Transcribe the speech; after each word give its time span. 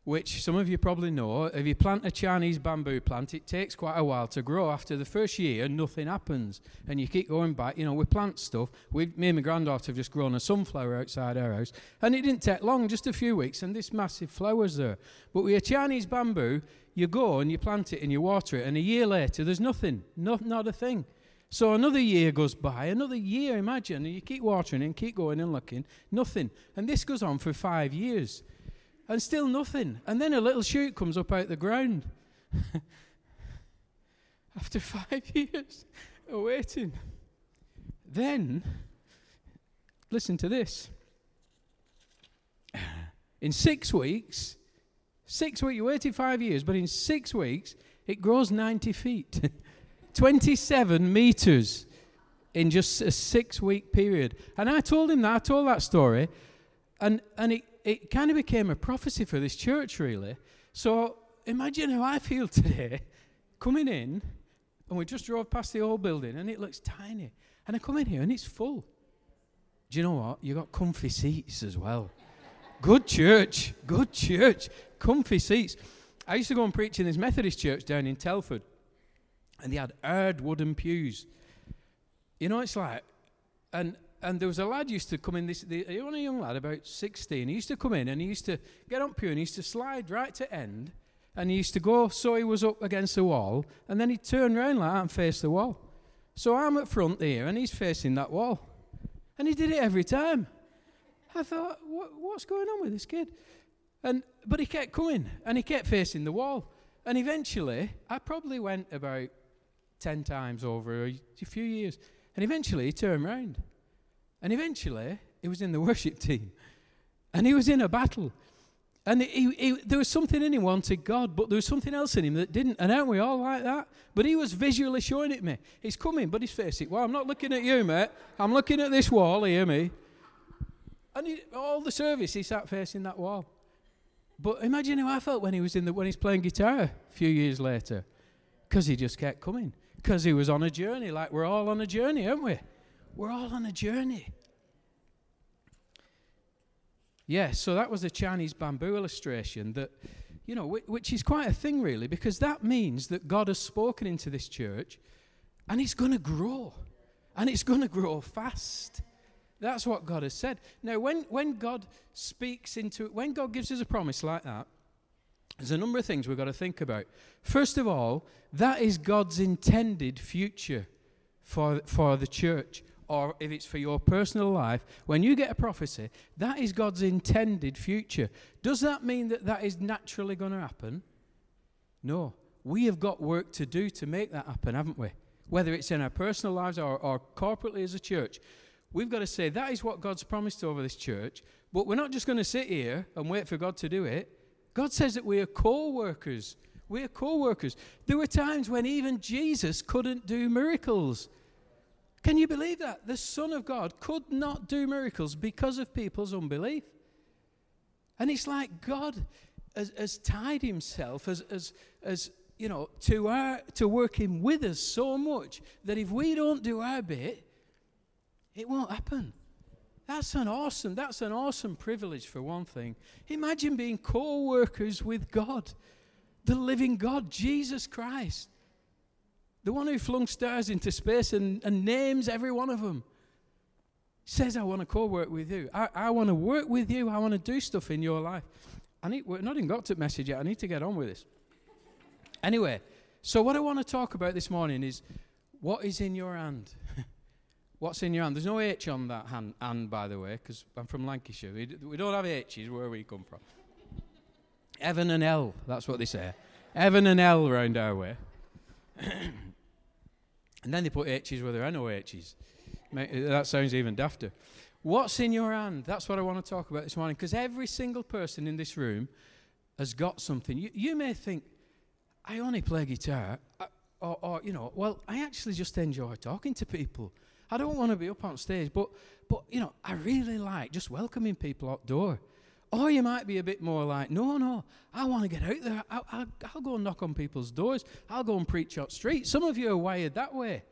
which 0.04 0.44
some 0.44 0.56
of 0.56 0.68
you 0.68 0.78
probably 0.78 1.12
know. 1.12 1.46
If 1.46 1.66
you 1.68 1.76
plant 1.76 2.06
a 2.06 2.12
Chinese 2.12 2.58
bamboo 2.58 3.02
plant, 3.02 3.34
it 3.34 3.46
takes 3.46 3.76
quite 3.76 3.98
a 3.98 4.04
while 4.04 4.28
to 4.30 4.42
grow. 4.42 4.72
After 4.72 4.98
the 4.98 5.06
first 5.06 5.38
year, 5.38 5.68
nothing 5.68 6.08
happens, 6.08 6.62
and 6.88 7.00
you 7.00 7.08
keep 7.08 7.30
going 7.30 7.54
back. 7.54 7.78
You 7.78 7.86
know, 7.86 7.94
we 7.94 8.06
plant 8.06 8.40
stuff. 8.40 8.70
We, 8.92 9.12
me 9.16 9.30
and 9.30 9.38
my 9.38 9.42
granddaughter 9.42 9.88
have 9.88 9.96
just 9.96 10.12
grown 10.12 10.36
a 10.36 10.40
sunflower 10.40 10.96
outside 10.96 11.38
our 11.38 11.54
house, 11.54 11.72
and 12.02 12.16
it 12.16 12.22
didn't 12.22 12.42
take 12.42 12.64
long, 12.64 12.88
just 12.88 13.08
a 13.08 13.14
few 13.14 13.36
weeks, 13.36 13.62
and 13.62 13.76
this 13.76 13.94
massive 13.94 14.30
flower's 14.30 14.78
there. 14.78 14.98
But 15.34 15.44
with 15.44 15.56
a 15.56 15.62
Chinese 15.62 16.06
bamboo, 16.06 16.62
you 16.96 17.08
go 17.08 17.40
and 17.40 17.52
you 17.52 17.58
plant 17.58 17.94
it 17.94 18.02
and 18.02 18.12
you 18.12 18.22
water 18.22 18.58
it, 18.58 18.66
and 18.66 18.78
a 18.78 18.82
year 18.82 19.06
later, 19.06 19.44
there's 19.44 19.59
nothing, 19.59 20.04
not, 20.16 20.46
not 20.46 20.68
a 20.68 20.74
thing. 20.74 21.06
So 21.52 21.74
another 21.74 22.00
year 22.00 22.32
goes 22.32 22.54
by, 22.54 22.86
another 22.86 23.16
year, 23.16 23.58
imagine, 23.58 24.06
and 24.06 24.14
you 24.14 24.22
keep 24.22 24.44
watering 24.44 24.84
and 24.84 24.96
keep 24.96 25.16
going 25.16 25.40
and 25.40 25.52
looking, 25.52 25.84
nothing. 26.12 26.52
And 26.76 26.88
this 26.88 27.04
goes 27.04 27.24
on 27.24 27.40
for 27.40 27.54
five 27.54 27.92
years, 27.92 28.44
and 29.09 29.22
still 29.22 29.47
nothing. 29.47 30.00
And 30.08 30.22
then 30.22 30.34
a 30.34 30.40
little 30.40 30.62
shoot 30.62 30.96
comes 30.96 31.18
up 31.18 31.34
out 31.34 31.50
the 31.50 31.58
ground. 31.58 32.06
After 34.56 34.80
five 34.80 35.24
years 35.34 35.86
of 36.31 36.42
waiting. 36.42 36.94
Then, 38.09 38.64
listen 40.09 40.38
to 40.38 40.47
this. 40.47 40.90
In 43.42 43.52
six 43.52 43.94
weeks, 43.94 44.56
Six 45.31 45.62
weeks, 45.62 45.76
you 45.76 45.86
waited 45.86 46.16
five 46.16 46.41
years, 46.41 46.64
but 46.64 46.76
in 46.76 46.88
six 46.88 47.36
weeks, 47.36 47.76
it 48.08 48.20
grows 48.20 48.50
90 48.50 48.91
feet. 48.94 49.52
27 50.16 51.14
meters 51.14 51.86
in 52.56 52.72
just 52.72 53.00
a 53.03 53.12
six 53.12 53.62
week 53.62 53.94
period. 53.94 54.36
And 54.58 54.68
I 54.68 54.81
told 54.81 55.12
him 55.12 55.22
that, 55.22 55.36
I 55.36 55.38
told 55.38 55.68
that 55.68 55.84
story, 55.84 56.30
and, 57.00 57.22
and 57.38 57.53
it, 57.53 57.64
it 57.84 58.12
kind 58.12 58.29
of 58.29 58.35
became 58.35 58.69
a 58.69 58.75
prophecy 58.75 59.25
for 59.25 59.40
this 59.40 59.56
church, 59.56 60.00
really. 60.00 60.38
So 60.73 61.17
imagine 61.45 61.90
how 61.90 62.03
I 62.03 62.19
feel 62.19 62.47
today 62.59 63.01
coming 63.59 63.88
in, 63.88 64.22
and 64.90 64.97
we 64.97 65.06
just 65.06 65.25
drove 65.25 65.50
past 65.50 65.73
the 65.73 65.81
old 65.81 66.01
building, 66.01 66.38
and 66.38 66.50
it 66.50 66.59
looks 66.59 66.79
tiny. 66.79 67.31
And 67.67 67.75
I 67.75 67.79
come 67.79 67.97
in 67.97 68.06
here, 68.06 68.22
and 68.22 68.31
it's 68.31 68.45
full. 68.45 68.85
Do 69.90 69.97
you 69.97 70.03
know 70.03 70.13
what? 70.13 70.38
You 70.41 70.53
got 70.56 70.72
comfy 70.72 71.09
seats 71.09 71.63
as 71.63 71.78
well. 71.78 72.12
Good 72.81 73.06
church, 73.06 73.73
good 73.85 74.11
church 74.11 74.69
comfy 75.00 75.40
seats. 75.40 75.75
I 76.28 76.35
used 76.35 76.50
to 76.50 76.56
go 76.56 76.63
and 76.63 76.73
preach 76.73 77.00
in 77.00 77.06
this 77.06 77.17
Methodist 77.17 77.59
church 77.59 77.85
down 77.85 78.06
in 78.06 78.16
Telford, 78.16 78.61
and 79.63 79.73
they 79.73 79.78
had 79.78 79.94
hard 80.03 80.41
wooden 80.41 80.75
pews. 80.75 81.25
You 82.40 82.50
know, 82.50 82.59
it's 82.59 82.75
like, 82.75 83.03
and 83.73 83.96
and 84.22 84.40
there 84.40 84.47
was 84.47 84.59
a 84.59 84.66
lad 84.66 84.90
used 84.90 85.09
to 85.09 85.18
come 85.18 85.35
in. 85.35 85.47
This, 85.47 85.62
the, 85.62 85.85
he 85.88 86.02
was 86.02 86.13
a 86.13 86.19
young 86.19 86.40
lad, 86.40 86.56
about 86.56 86.85
sixteen. 86.85 87.47
He 87.47 87.56
used 87.56 87.68
to 87.69 87.78
come 87.78 87.94
in 87.94 88.07
and 88.07 88.22
he 88.22 88.28
used 88.28 88.46
to 88.46 88.57
get 88.90 89.02
on 89.02 89.13
pew 89.13 89.30
and 89.30 89.38
he 89.38 89.41
used 89.41 89.56
to 89.56 89.63
slide 89.63 90.09
right 90.09 90.34
to 90.35 90.53
end, 90.53 90.91
and 91.35 91.50
he 91.50 91.57
used 91.57 91.74
to 91.74 91.80
go 91.80 92.07
so 92.09 92.35
he 92.35 92.44
was 92.44 92.63
up 92.63 92.81
against 92.81 93.16
the 93.16 93.24
wall, 93.24 93.66
and 93.88 94.00
then 94.00 94.09
he'd 94.09 94.24
turn 94.24 94.58
around 94.58 94.78
like 94.78 94.94
that 94.94 95.02
and 95.02 95.12
face 95.12 95.41
the 95.41 95.50
wall. 95.50 95.78
So 96.35 96.56
I'm 96.56 96.78
at 96.78 96.88
front 96.88 97.22
here, 97.22 97.47
and 97.47 97.58
he's 97.58 97.74
facing 97.74 98.16
that 98.16 98.31
wall, 98.31 98.59
and 99.38 99.47
he 99.47 99.53
did 99.53 99.72
it 99.72 99.79
every 99.79 100.03
time. 100.03 100.47
I 101.35 101.44
thought, 101.44 101.79
what, 101.88 102.09
what's 102.19 102.46
going 102.46 102.68
on 102.68 102.81
with 102.81 102.91
this 102.91 103.06
kid? 103.06 103.28
And, 104.03 104.24
but 104.46 104.59
he 104.59 104.66
kept 104.66 104.91
coming 104.91 105.29
and 105.46 105.58
he 105.58 105.63
kept 105.63 105.88
facing 105.88 106.24
the 106.24 106.31
wall. 106.31 106.72
And 107.06 107.18
eventually, 107.18 107.91
I 108.09 108.19
probably 108.19 108.59
went 108.59 108.88
about 108.91 109.29
10 110.00 110.24
times 110.24 110.63
over 110.63 111.06
a, 111.06 111.19
a 111.41 111.46
few 111.46 111.63
years. 111.63 111.97
And 112.35 112.44
eventually, 112.44 112.85
he 112.85 112.91
turned 112.91 113.24
round. 113.24 113.58
And 114.42 114.54
eventually, 114.54 115.20
he 115.42 115.48
was 115.48 115.62
in 115.62 115.72
the 115.72 115.80
worship 115.90 116.20
team. 116.20 116.52
And 117.34 117.46
he 117.46 117.54
was 117.54 117.70
in 117.70 117.82
a 117.82 117.90
battle. 117.90 118.32
And 119.06 119.24
he, 119.24 119.52
he, 119.52 119.72
there 119.86 119.98
was 119.98 120.08
something 120.08 120.42
in 120.42 120.54
him 120.54 120.62
wanted 120.62 121.04
God, 121.04 121.36
but 121.36 121.50
there 121.50 121.56
was 121.56 121.66
something 121.66 121.94
else 121.94 122.16
in 122.16 122.26
him 122.26 122.36
that 122.36 122.52
didn't. 122.52 122.78
And 122.80 122.92
aren't 122.92 123.08
we 123.08 123.20
all 123.20 123.42
like 123.42 123.64
that? 123.64 123.88
But 124.14 124.26
he 124.26 124.36
was 124.36 124.54
visually 124.54 125.02
showing 125.02 125.32
it 125.32 125.44
me. 125.44 125.58
He's 125.82 125.96
coming, 125.96 126.30
but 126.30 126.42
he's 126.42 126.52
facing. 126.52 126.90
Well, 126.90 127.04
I'm 127.04 127.12
not 127.12 127.26
looking 127.26 127.54
at 127.54 127.64
you, 127.64 127.84
mate. 127.84 128.09
I'm 128.38 128.53
looking 128.53 128.80
at 128.80 128.91
this 128.91 129.12
wall. 129.12 129.44
Hear 129.46 129.66
me? 129.66 129.91
And 131.16 131.28
he, 131.28 131.42
all 131.56 131.82
the 131.82 131.92
service, 131.92 132.34
he 132.34 132.44
sat 132.44 132.70
facing 132.70 133.03
that 133.03 133.18
wall. 133.18 133.46
But 134.38 134.64
imagine 134.64 135.00
how 135.00 135.16
I 135.16 135.20
felt 135.20 135.42
when 135.42 135.53
he 135.53 135.62
was 135.62 135.76
in 135.76 135.85
the 135.85 135.92
when 135.92 136.06
he's 136.06 136.16
playing 136.16 136.42
guitar 136.42 136.82
a 136.82 136.92
few 137.09 137.28
years 137.28 137.59
later, 137.59 138.06
because 138.68 138.85
he 138.85 138.96
just 138.96 139.18
kept 139.18 139.42
coming. 139.42 139.74
Because 139.96 140.24
he 140.24 140.32
was 140.32 140.50
on 140.50 140.64
a 140.64 140.70
journey, 140.70 141.12
like 141.12 141.34
we're 141.34 141.46
all 141.46 141.68
on 141.68 141.82
a 141.82 141.88
journey, 141.88 142.28
aren't 142.28 142.44
we? 142.44 142.59
We're 143.20 143.32
all 143.32 143.54
on 143.54 143.66
a 143.66 143.72
journey. 143.74 144.30
Yes, 147.28 147.50
yeah, 147.50 147.52
so 147.52 147.76
that 147.76 147.92
was 147.92 148.04
the 148.04 148.10
Chinese 148.10 148.54
bamboo 148.54 148.96
illustration 148.96 149.74
that, 149.74 149.92
you 150.46 150.56
know, 150.56 150.66
which 150.66 151.12
is 151.12 151.22
quite 151.22 151.50
a 151.50 151.54
thing 151.54 151.82
really, 151.82 152.08
because 152.08 152.40
that 152.40 152.64
means 152.64 153.08
that 153.08 153.28
God 153.28 153.50
has 153.50 153.60
spoken 153.60 154.08
into 154.08 154.30
this 154.30 154.48
church, 154.48 155.00
and 155.68 155.82
it's 155.82 155.94
going 155.94 156.14
to 156.14 156.18
grow, 156.18 156.74
and 157.36 157.50
it's 157.50 157.62
going 157.62 157.82
to 157.82 157.90
grow 157.90 158.22
fast. 158.22 159.02
That's 159.60 159.86
what 159.86 160.06
God 160.06 160.24
has 160.24 160.34
said. 160.34 160.62
Now, 160.82 160.98
when, 161.00 161.24
when 161.24 161.58
God 161.58 161.88
speaks 162.14 162.78
into 162.78 163.04
it, 163.04 163.14
when 163.14 163.34
God 163.34 163.52
gives 163.52 163.70
us 163.70 163.82
a 163.82 163.86
promise 163.86 164.24
like 164.24 164.44
that, 164.44 164.66
there's 165.58 165.72
a 165.72 165.78
number 165.78 166.00
of 166.00 166.06
things 166.06 166.26
we've 166.26 166.38
got 166.38 166.46
to 166.46 166.54
think 166.54 166.80
about. 166.80 167.04
First 167.42 167.78
of 167.78 167.86
all, 167.86 168.26
that 168.54 168.82
is 168.82 168.98
God's 168.98 169.42
intended 169.42 170.18
future 170.22 170.88
for, 171.44 171.82
for 171.86 172.16
the 172.16 172.26
church. 172.26 172.82
Or 173.09 173.35
if 173.40 173.52
it's 173.52 173.66
for 173.66 173.79
your 173.79 174.00
personal 174.00 174.52
life, 174.52 174.85
when 175.08 175.23
you 175.23 175.35
get 175.35 175.52
a 175.52 175.56
prophecy, 175.56 176.09
that 176.38 176.59
is 176.59 176.72
God's 176.72 177.02
intended 177.02 177.78
future. 177.78 178.29
Does 178.61 178.79
that 178.82 179.03
mean 179.03 179.28
that 179.29 179.46
that 179.46 179.64
is 179.64 179.79
naturally 179.79 180.35
going 180.35 180.52
to 180.52 180.59
happen? 180.59 181.02
No. 182.03 182.34
We 182.64 182.85
have 182.85 183.00
got 183.00 183.22
work 183.22 183.52
to 183.53 183.66
do 183.66 183.90
to 183.90 184.06
make 184.06 184.32
that 184.32 184.46
happen, 184.46 184.76
haven't 184.76 184.97
we? 184.97 185.09
Whether 185.50 185.73
it's 185.73 185.90
in 185.90 186.02
our 186.02 186.09
personal 186.11 186.53
lives 186.53 186.78
or, 186.78 186.97
or 187.00 187.20
corporately 187.35 187.84
as 187.84 187.96
a 187.96 188.00
church. 188.00 188.40
We've 188.94 189.09
got 189.09 189.20
to 189.20 189.28
say 189.28 189.50
that 189.50 189.72
is 189.72 189.84
what 189.84 190.02
God's 190.02 190.23
promised 190.23 190.64
over 190.64 190.82
this 190.82 190.96
church, 190.96 191.44
but 191.73 191.88
we're 191.88 191.96
not 191.96 192.11
just 192.11 192.28
going 192.28 192.38
to 192.38 192.44
sit 192.44 192.67
here 192.67 193.08
and 193.16 193.29
wait 193.29 193.47
for 193.47 193.58
God 193.58 193.76
to 193.78 193.90
do 193.90 194.06
it. 194.06 194.29
God 194.76 194.94
says 194.94 195.16
that 195.16 195.26
we 195.26 195.40
are 195.40 195.46
co 195.47 195.90
workers. 195.90 196.58
We 196.88 197.03
are 197.03 197.08
co 197.08 197.38
workers. 197.38 197.76
There 198.06 198.17
were 198.17 198.28
times 198.28 198.70
when 198.70 198.85
even 198.85 199.20
Jesus 199.20 199.82
couldn't 199.82 200.28
do 200.28 200.50
miracles. 200.50 201.29
Can 202.24 202.38
you 202.38 202.48
believe 202.48 202.80
that? 202.80 203.08
The 203.08 203.18
Son 203.18 203.54
of 203.54 203.66
God 203.66 204.00
could 204.00 204.32
not 204.32 204.68
do 204.68 204.88
miracles 204.88 205.36
because 205.36 205.78
of 205.78 205.94
people's 205.94 206.34
unbelief. 206.34 206.84
And 208.20 208.30
it's 208.30 208.48
like 208.48 208.82
God 208.82 209.16
has, 209.76 209.92
has 209.98 210.18
tied 210.18 210.62
himself 210.62 211.28
as, 211.28 211.42
as, 211.50 211.74
as 212.04 212.32
you 212.58 212.68
know, 212.68 212.90
to, 213.02 213.30
our, 213.30 213.62
to 213.76 213.88
working 213.88 214.44
with 214.44 214.64
us 214.64 214.80
so 214.80 215.18
much 215.18 215.62
that 215.86 215.98
if 215.98 216.12
we 216.12 216.36
don't 216.36 216.62
do 216.62 216.82
our 216.82 217.02
bit, 217.02 217.46
it 218.54 218.68
won't 218.68 218.92
happen. 218.92 219.32
That's 220.06 220.36
an 220.36 220.48
awesome, 220.48 220.96
that's 220.96 221.22
an 221.22 221.32
awesome 221.32 221.76
privilege 221.76 222.28
for 222.28 222.42
one 222.42 222.66
thing. 222.66 222.96
Imagine 223.28 223.78
being 223.78 223.98
co-workers 223.98 225.04
with 225.04 225.32
God, 225.32 225.72
the 226.46 226.56
living 226.56 226.98
God, 226.98 227.32
Jesus 227.32 227.88
Christ. 227.88 228.50
The 229.70 229.74
one 229.74 229.86
who 229.86 230.00
flung 230.00 230.26
stars 230.26 230.72
into 230.72 230.92
space 230.92 231.32
and, 231.32 231.64
and 231.64 231.86
names 231.86 232.28
every 232.28 232.52
one 232.52 232.72
of 232.72 232.82
them. 232.82 233.04
Says, 234.26 234.58
I 234.58 234.64
want 234.64 234.80
to 234.80 234.86
co 234.88 235.06
work 235.06 235.30
with 235.30 235.52
you. 235.52 235.70
I, 235.72 235.90
I 235.94 236.10
want 236.10 236.30
to 236.30 236.34
work 236.34 236.68
with 236.68 236.90
you. 236.90 237.08
I 237.08 237.20
want 237.20 237.34
to 237.34 237.38
do 237.38 237.60
stuff 237.60 237.92
in 237.92 238.02
your 238.02 238.20
life. 238.20 238.42
I 239.04 239.10
need, 239.10 239.28
we're 239.28 239.42
not 239.42 239.58
even 239.58 239.68
got 239.68 239.86
to 239.86 239.96
message 239.96 240.30
yet. 240.30 240.40
I 240.40 240.42
need 240.42 240.58
to 240.58 240.68
get 240.68 240.82
on 240.82 240.96
with 240.96 241.10
this. 241.10 241.24
Anyway, 242.42 242.82
so 243.22 243.44
what 243.44 243.56
I 243.56 243.60
want 243.60 243.78
to 243.78 243.84
talk 243.84 244.16
about 244.16 244.34
this 244.34 244.50
morning 244.50 244.82
is 244.82 245.04
what 245.62 245.86
is 245.86 246.02
in 246.02 246.16
your 246.16 246.36
hand? 246.36 246.74
What's 247.78 248.02
in 248.02 248.16
your 248.16 248.24
hand? 248.24 248.38
There's 248.38 248.48
no 248.48 248.60
H 248.60 248.88
on 248.88 249.08
that 249.10 249.28
hand, 249.28 249.54
hand 249.62 249.92
by 249.92 250.08
the 250.08 250.18
way, 250.18 250.40
because 250.42 250.66
I'm 250.76 250.88
from 250.88 251.06
Lancashire. 251.06 251.54
We, 251.54 251.78
we 251.84 251.96
don't 251.96 252.16
have 252.16 252.26
H's 252.26 252.72
where 252.72 252.90
we 252.90 253.04
come 253.04 253.24
from. 253.24 253.38
Evan 254.82 255.12
and 255.12 255.24
L, 255.24 255.54
that's 255.68 255.88
what 255.88 256.00
they 256.00 256.06
say. 256.06 256.34
Evan 256.74 257.06
and 257.06 257.20
L 257.20 257.48
round 257.48 257.77
our 257.77 257.94
way. 257.94 258.18
and 260.63 260.74
then 260.74 260.84
they 260.84 260.89
put 260.89 261.08
H's 261.08 261.41
where 261.41 261.51
there 261.51 261.63
are 261.63 261.72
no 261.72 261.89
H's. 261.89 262.36
That 262.91 263.48
sounds 263.48 263.74
even 263.74 263.96
dafter. 263.96 264.32
What's 264.82 265.20
in 265.20 265.32
your 265.34 265.51
hand? 265.51 265.84
That's 265.86 266.08
what 266.08 266.20
I 266.20 266.22
want 266.22 266.44
to 266.44 266.50
talk 266.50 266.72
about 266.72 266.84
this 266.84 266.96
morning. 266.96 267.15
Because 267.15 267.34
every 267.34 267.67
single 267.67 268.03
person 268.03 268.48
in 268.48 268.58
this 268.58 268.77
room 268.77 269.10
has 269.77 269.94
got 269.94 270.22
something. 270.22 270.58
You, 270.58 270.70
you 270.74 270.96
may 270.96 271.13
think, 271.13 271.44
I 272.25 272.39
only 272.39 272.62
play 272.62 272.86
guitar. 272.86 273.39
Uh, 273.60 273.65
or, 274.01 274.17
or, 274.22 274.41
you 274.44 274.53
know, 274.53 274.72
well, 274.75 275.03
I 275.08 275.24
actually 275.24 275.53
just 275.53 275.77
enjoy 275.77 276.15
talking 276.15 276.53
to 276.56 276.65
people. 276.65 277.12
I 277.51 277.58
don't 277.58 277.75
want 277.75 277.91
to 277.91 277.96
be 277.96 278.10
up 278.10 278.24
on 278.24 278.38
stage, 278.38 278.72
but, 278.74 278.89
but 279.29 279.44
you 279.50 279.60
know, 279.60 279.74
I 279.84 279.94
really 279.94 280.38
like 280.38 280.72
just 280.72 280.89
welcoming 280.89 281.36
people 281.36 281.70
outdoor. 281.70 282.20
Or 282.72 282.92
you 282.92 283.01
might 283.01 283.25
be 283.25 283.39
a 283.39 283.44
bit 283.44 283.62
more 283.62 283.84
like, 283.84 284.12
no, 284.12 284.38
no, 284.38 284.63
I 284.94 285.06
want 285.06 285.24
to 285.24 285.30
get 285.30 285.44
out 285.44 285.62
there. 285.63 285.84
I'll, 285.89 286.06
I'll, 286.12 286.25
I'll, 286.54 286.62
go 286.62 286.75
and 286.75 286.84
knock 286.84 287.01
on 287.01 287.16
people's 287.16 287.51
doors. 287.51 287.84
I'll 288.10 288.24
go 288.24 288.38
and 288.38 288.48
preach 288.48 288.77
out 288.77 288.92
street. 288.92 289.25
Some 289.25 289.44
of 289.44 289.58
you 289.58 289.72
are 289.72 289.77
wired 289.77 290.13
that 290.16 290.36
way. 290.36 290.63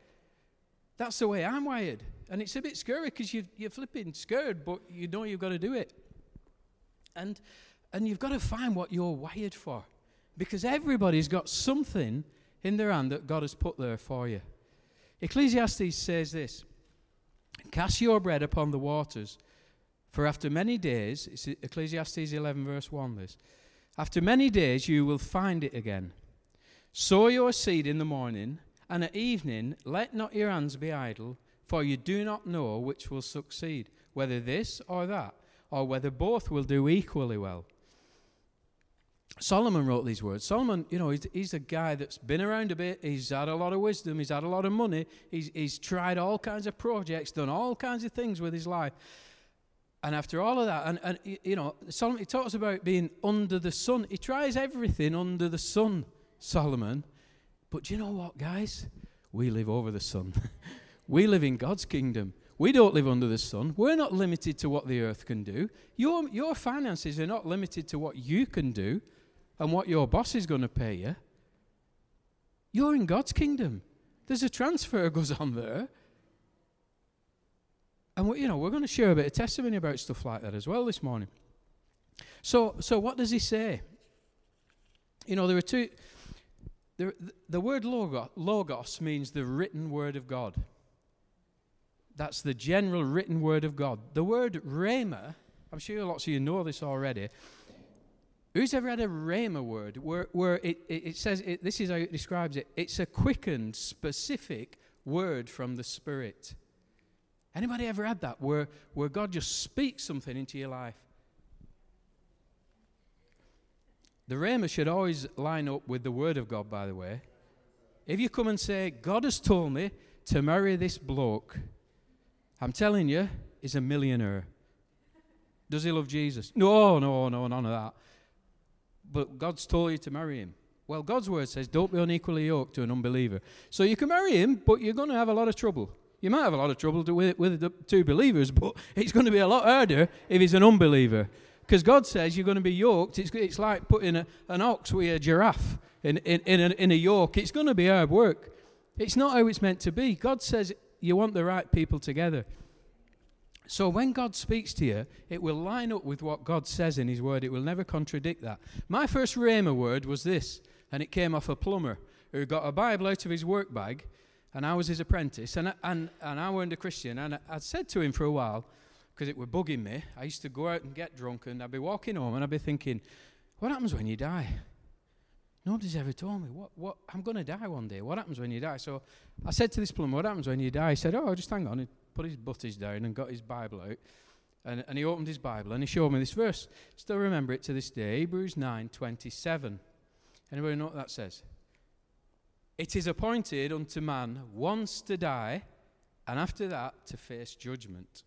That's 0.96 1.18
the 1.18 1.26
way 1.26 1.44
I'm 1.44 1.64
wired. 1.64 2.04
And 2.30 2.40
it's 2.40 2.54
a 2.56 2.62
bit 2.62 2.76
scary 2.76 3.06
because 3.06 3.34
you, 3.34 3.44
you're 3.56 3.70
flipping 3.70 4.12
scared, 4.14 4.64
but 4.64 4.80
you 4.88 5.08
know 5.08 5.24
you've 5.24 5.40
got 5.40 5.48
to 5.48 5.58
do 5.58 5.74
it. 5.74 5.92
And, 7.16 7.40
and 7.92 8.06
you've 8.06 8.18
got 8.20 8.30
to 8.30 8.38
find 8.38 8.76
what 8.76 8.92
you're 8.92 9.16
wired 9.16 9.54
for. 9.54 9.84
Because 10.36 10.64
everybody's 10.64 11.26
got 11.26 11.48
something 11.48 12.22
in 12.62 12.76
their 12.76 12.92
hand 12.92 13.10
that 13.10 13.26
God 13.26 13.42
has 13.42 13.54
put 13.54 13.76
there 13.76 13.96
for 13.96 14.28
you. 14.28 14.40
Ecclesiastes 15.20 15.96
says 15.96 16.32
this 16.32 16.64
Cast 17.72 18.00
your 18.00 18.20
bread 18.20 18.42
upon 18.42 18.70
the 18.70 18.78
waters, 18.78 19.38
for 20.10 20.26
after 20.26 20.50
many 20.50 20.78
days, 20.78 21.28
it's 21.30 21.46
Ecclesiastes 21.46 22.32
11, 22.32 22.64
verse 22.64 22.90
1, 22.90 23.16
this. 23.16 23.36
After 23.96 24.20
many 24.20 24.48
days 24.50 24.88
you 24.88 25.04
will 25.04 25.18
find 25.18 25.64
it 25.64 25.74
again. 25.74 26.12
Sow 26.92 27.28
your 27.28 27.52
seed 27.52 27.86
in 27.86 27.98
the 27.98 28.04
morning, 28.04 28.58
and 28.88 29.04
at 29.04 29.14
evening 29.14 29.76
let 29.84 30.14
not 30.14 30.34
your 30.34 30.50
hands 30.50 30.76
be 30.76 30.92
idle, 30.92 31.36
for 31.66 31.82
you 31.82 31.96
do 31.96 32.24
not 32.24 32.46
know 32.46 32.78
which 32.78 33.10
will 33.10 33.22
succeed, 33.22 33.90
whether 34.14 34.40
this 34.40 34.80
or 34.88 35.06
that, 35.06 35.34
or 35.70 35.86
whether 35.86 36.10
both 36.10 36.50
will 36.50 36.62
do 36.62 36.88
equally 36.88 37.36
well. 37.36 37.66
Solomon 39.40 39.86
wrote 39.86 40.04
these 40.04 40.22
words. 40.22 40.44
Solomon, 40.44 40.86
you 40.90 40.98
know, 40.98 41.10
he's, 41.10 41.26
he's, 41.32 41.54
a 41.54 41.58
guy 41.58 41.94
that's 41.94 42.18
been 42.18 42.40
around 42.40 42.72
a 42.72 42.76
bit. 42.76 42.98
He's 43.02 43.28
had 43.28 43.48
a 43.48 43.54
lot 43.54 43.72
of 43.72 43.80
wisdom. 43.80 44.18
He's 44.18 44.30
had 44.30 44.42
a 44.42 44.48
lot 44.48 44.64
of 44.64 44.72
money. 44.72 45.06
He's, 45.30 45.50
he's 45.54 45.78
tried 45.78 46.18
all 46.18 46.38
kinds 46.38 46.66
of 46.66 46.76
projects, 46.76 47.30
done 47.30 47.48
all 47.48 47.76
kinds 47.76 48.04
of 48.04 48.12
things 48.12 48.40
with 48.40 48.52
his 48.52 48.66
life. 48.66 48.92
And 50.08 50.14
after 50.14 50.40
all 50.40 50.58
of 50.58 50.64
that, 50.64 50.86
and, 50.86 50.98
and 51.02 51.18
you 51.44 51.54
know, 51.54 51.74
Solomon, 51.90 52.20
he 52.20 52.24
talks 52.24 52.54
about 52.54 52.82
being 52.82 53.10
under 53.22 53.58
the 53.58 53.70
sun. 53.70 54.06
He 54.08 54.16
tries 54.16 54.56
everything 54.56 55.14
under 55.14 55.50
the 55.50 55.58
sun, 55.58 56.06
Solomon. 56.38 57.04
But 57.68 57.82
do 57.82 57.92
you 57.92 58.00
know 58.00 58.12
what, 58.12 58.38
guys? 58.38 58.86
We 59.32 59.50
live 59.50 59.68
over 59.68 59.90
the 59.90 60.00
sun. 60.00 60.32
we 61.08 61.26
live 61.26 61.44
in 61.44 61.58
God's 61.58 61.84
kingdom. 61.84 62.32
We 62.56 62.72
don't 62.72 62.94
live 62.94 63.06
under 63.06 63.26
the 63.26 63.36
sun. 63.36 63.74
We're 63.76 63.96
not 63.96 64.14
limited 64.14 64.56
to 64.60 64.70
what 64.70 64.88
the 64.88 65.02
earth 65.02 65.26
can 65.26 65.42
do. 65.42 65.68
Your, 65.98 66.26
your 66.30 66.54
finances 66.54 67.20
are 67.20 67.26
not 67.26 67.44
limited 67.44 67.86
to 67.88 67.98
what 67.98 68.16
you 68.16 68.46
can 68.46 68.72
do 68.72 69.02
and 69.58 69.72
what 69.72 69.88
your 69.88 70.08
boss 70.08 70.34
is 70.34 70.46
going 70.46 70.62
to 70.62 70.68
pay 70.68 70.94
you. 70.94 71.16
You're 72.72 72.94
in 72.94 73.04
God's 73.04 73.34
kingdom. 73.34 73.82
There's 74.26 74.42
a 74.42 74.48
transfer 74.48 75.10
goes 75.10 75.32
on 75.32 75.54
there. 75.54 75.88
And 78.18 78.28
we, 78.28 78.40
you 78.40 78.48
know, 78.48 78.56
we're 78.58 78.70
going 78.70 78.82
to 78.82 78.88
share 78.88 79.12
a 79.12 79.14
bit 79.14 79.26
of 79.26 79.32
testimony 79.32 79.76
about 79.76 79.96
stuff 80.00 80.24
like 80.24 80.42
that 80.42 80.52
as 80.52 80.66
well 80.66 80.84
this 80.84 81.04
morning. 81.04 81.28
So, 82.42 82.74
so 82.80 82.98
what 82.98 83.16
does 83.16 83.30
he 83.30 83.38
say? 83.38 83.80
You 85.24 85.36
know, 85.36 85.46
there 85.46 85.56
are 85.56 85.62
two. 85.62 85.88
There, 86.96 87.14
the 87.48 87.60
word 87.60 87.84
logos, 87.84 88.30
logos 88.34 89.00
means 89.00 89.30
the 89.30 89.44
written 89.44 89.92
word 89.92 90.16
of 90.16 90.26
God. 90.26 90.56
That's 92.16 92.42
the 92.42 92.54
general 92.54 93.04
written 93.04 93.40
word 93.40 93.62
of 93.62 93.76
God. 93.76 94.00
The 94.14 94.24
word 94.24 94.54
rhema, 94.66 95.36
I'm 95.72 95.78
sure 95.78 96.04
lots 96.04 96.24
of 96.24 96.32
you 96.32 96.40
know 96.40 96.64
this 96.64 96.82
already, 96.82 97.28
Who's 98.52 98.74
ever 98.74 98.88
had 98.88 98.98
a 98.98 99.06
rhema 99.06 99.62
word 99.62 99.96
where, 99.98 100.26
where 100.32 100.56
it, 100.64 100.78
it, 100.88 101.06
it 101.06 101.16
says, 101.16 101.40
it, 101.42 101.62
this 101.62 101.80
is 101.80 101.90
how 101.90 101.96
it 101.96 102.10
describes 102.10 102.56
it, 102.56 102.66
it's 102.74 102.98
a 102.98 103.06
quickened, 103.06 103.76
specific 103.76 104.76
word 105.04 105.48
from 105.48 105.76
the 105.76 105.84
Spirit. 105.84 106.56
Anybody 107.58 107.86
ever 107.86 108.04
had 108.04 108.20
that 108.20 108.40
where, 108.40 108.68
where 108.94 109.08
God 109.08 109.32
just 109.32 109.62
speaks 109.62 110.04
something 110.04 110.36
into 110.36 110.56
your 110.58 110.68
life? 110.68 110.94
The 114.28 114.36
rhema 114.36 114.70
should 114.70 114.88
always 114.88 115.26
line 115.36 115.68
up 115.68 115.86
with 115.86 116.02
the 116.02 116.10
word 116.10 116.36
of 116.36 116.48
God, 116.48 116.70
by 116.70 116.86
the 116.86 116.94
way. 116.94 117.20
If 118.06 118.20
you 118.20 118.28
come 118.28 118.48
and 118.48 118.58
say, 118.58 118.90
God 118.90 119.24
has 119.24 119.40
told 119.40 119.72
me 119.72 119.90
to 120.26 120.40
marry 120.40 120.76
this 120.76 120.96
bloke, 120.96 121.58
I'm 122.60 122.72
telling 122.72 123.08
you, 123.08 123.28
he's 123.60 123.74
a 123.74 123.80
millionaire. 123.80 124.46
Does 125.68 125.84
he 125.84 125.92
love 125.92 126.08
Jesus? 126.08 126.52
No, 126.54 126.98
no, 126.98 127.28
no, 127.28 127.46
none 127.46 127.66
of 127.66 127.72
that 127.72 127.94
but 129.12 129.38
God's 129.38 129.66
told 129.66 129.92
you 129.92 129.98
to 129.98 130.10
marry 130.10 130.38
him. 130.38 130.54
Well, 130.86 131.02
God's 131.02 131.28
word 131.28 131.48
says, 131.48 131.68
don't 131.68 131.92
be 131.92 131.98
unequally 131.98 132.46
yoked 132.46 132.74
to 132.76 132.82
an 132.82 132.90
unbeliever. 132.90 133.40
So 133.70 133.82
you 133.82 133.96
can 133.96 134.08
marry 134.08 134.32
him, 134.32 134.60
but 134.66 134.80
you're 134.80 134.94
going 134.94 135.10
to 135.10 135.14
have 135.14 135.28
a 135.28 135.34
lot 135.34 135.48
of 135.48 135.54
trouble. 135.54 135.90
You 136.20 136.30
might 136.30 136.42
have 136.42 136.52
a 136.52 136.56
lot 136.56 136.70
of 136.70 136.78
trouble 136.78 137.04
to, 137.04 137.14
with, 137.14 137.38
with 137.38 137.60
the 137.60 137.70
two 137.86 138.04
believers, 138.04 138.50
but 138.50 138.76
it's 138.96 139.12
going 139.12 139.26
to 139.26 139.32
be 139.32 139.38
a 139.38 139.46
lot 139.46 139.64
harder 139.64 140.08
if 140.28 140.40
he's 140.40 140.54
an 140.54 140.62
unbeliever. 140.62 141.28
Because 141.60 141.82
God 141.82 142.06
says 142.06 142.36
you're 142.36 142.46
going 142.46 142.56
to 142.56 142.60
be 142.60 142.72
yoked. 142.72 143.18
It's, 143.18 143.30
it's 143.34 143.58
like 143.58 143.88
putting 143.88 144.16
a, 144.16 144.26
an 144.48 144.62
ox 144.62 144.92
with 144.92 145.14
a 145.14 145.18
giraffe 145.18 145.78
in, 146.02 146.16
in, 146.18 146.40
in, 146.40 146.60
a, 146.60 146.74
in 146.74 146.90
a 146.90 146.94
yoke. 146.94 147.36
It's 147.36 147.52
going 147.52 147.66
to 147.66 147.74
be 147.74 147.88
hard 147.88 148.10
work. 148.10 148.50
It's 148.96 149.16
not 149.16 149.32
how 149.32 149.46
it's 149.46 149.62
meant 149.62 149.80
to 149.80 149.92
be. 149.92 150.14
God 150.14 150.42
says 150.42 150.72
you 151.00 151.14
want 151.14 151.34
the 151.34 151.44
right 151.44 151.70
people 151.70 152.00
together. 152.00 152.44
So 153.68 153.88
when 153.90 154.12
God 154.12 154.34
speaks 154.34 154.72
to 154.74 154.86
you, 154.86 155.06
it 155.28 155.42
will 155.42 155.54
line 155.54 155.92
up 155.92 156.02
with 156.02 156.22
what 156.22 156.42
God 156.42 156.66
says 156.66 156.98
in 156.98 157.06
His 157.06 157.20
Word. 157.20 157.44
It 157.44 157.52
will 157.52 157.60
never 157.60 157.84
contradict 157.84 158.42
that. 158.42 158.58
My 158.88 159.06
first 159.06 159.36
Rhema 159.36 159.74
word 159.74 160.06
was 160.06 160.24
this, 160.24 160.62
and 160.90 161.02
it 161.02 161.12
came 161.12 161.34
off 161.34 161.50
a 161.50 161.54
plumber 161.54 161.98
who 162.32 162.46
got 162.46 162.66
a 162.66 162.72
Bible 162.72 163.06
out 163.06 163.24
of 163.24 163.30
his 163.30 163.44
work 163.44 163.72
bag, 163.72 164.06
and 164.54 164.64
I 164.64 164.74
was 164.74 164.86
his 164.86 165.00
apprentice, 165.00 165.56
and, 165.56 165.72
and, 165.84 166.10
and 166.20 166.40
I 166.40 166.50
weren't 166.50 166.72
a 166.72 166.76
Christian. 166.76 167.18
And 167.18 167.34
I, 167.34 167.38
I 167.48 167.58
said 167.58 167.88
to 167.90 168.00
him 168.00 168.12
for 168.12 168.24
a 168.24 168.30
while, 168.30 168.64
because 169.14 169.28
it 169.28 169.36
were 169.36 169.46
bugging 169.46 169.82
me, 169.82 170.04
I 170.16 170.24
used 170.24 170.42
to 170.42 170.48
go 170.48 170.68
out 170.68 170.82
and 170.82 170.94
get 170.94 171.16
drunk, 171.16 171.46
and 171.46 171.62
I'd 171.62 171.70
be 171.70 171.78
walking 171.78 172.16
home, 172.16 172.34
and 172.34 172.44
I'd 172.44 172.50
be 172.50 172.58
thinking, 172.58 173.00
what 173.58 173.70
happens 173.70 173.94
when 173.94 174.06
you 174.06 174.16
die? 174.16 174.48
Nobody's 175.66 175.96
ever 175.96 176.12
told 176.12 176.42
me. 176.42 176.48
What, 176.50 176.70
what, 176.76 176.96
I'm 177.12 177.20
going 177.20 177.36
to 177.36 177.44
die 177.44 177.66
one 177.66 177.88
day. 177.88 178.00
What 178.00 178.16
happens 178.16 178.40
when 178.40 178.50
you 178.50 178.60
die? 178.60 178.78
So 178.78 179.02
I 179.44 179.50
said 179.50 179.70
to 179.72 179.80
this 179.80 179.90
plumber, 179.90 180.16
what 180.16 180.24
happens 180.24 180.48
when 180.48 180.60
you 180.60 180.70
die? 180.70 180.90
He 180.90 180.96
said, 180.96 181.14
oh, 181.14 181.34
just 181.34 181.50
hang 181.50 181.66
on 181.66 181.80
He 181.80 181.88
put 182.14 182.24
his 182.24 182.36
butties 182.36 182.76
down 182.76 183.04
and 183.04 183.14
got 183.14 183.30
his 183.30 183.42
Bible 183.42 183.82
out. 183.82 183.98
And, 184.64 184.84
and 184.88 184.96
he 184.96 185.04
opened 185.04 185.26
his 185.26 185.38
Bible 185.38 185.72
and 185.72 185.82
he 185.82 185.86
showed 185.86 186.10
me 186.10 186.20
this 186.20 186.32
verse. 186.32 186.68
Still 186.96 187.16
remember 187.16 187.52
it 187.52 187.62
to 187.64 187.72
this 187.72 187.90
day 187.90 188.20
Hebrews 188.20 188.56
9 188.56 188.88
27. 188.88 189.78
Anybody 190.50 190.76
know 190.76 190.86
what 190.86 190.94
that 190.94 191.10
says? 191.10 191.42
It 192.78 192.94
is 192.94 193.08
appointed 193.08 193.72
unto 193.72 194.00
man 194.00 194.40
once 194.54 195.00
to 195.02 195.16
die, 195.16 195.64
and 196.28 196.38
after 196.38 196.68
that 196.68 196.94
to 197.06 197.16
face 197.16 197.56
judgment. 197.56 198.22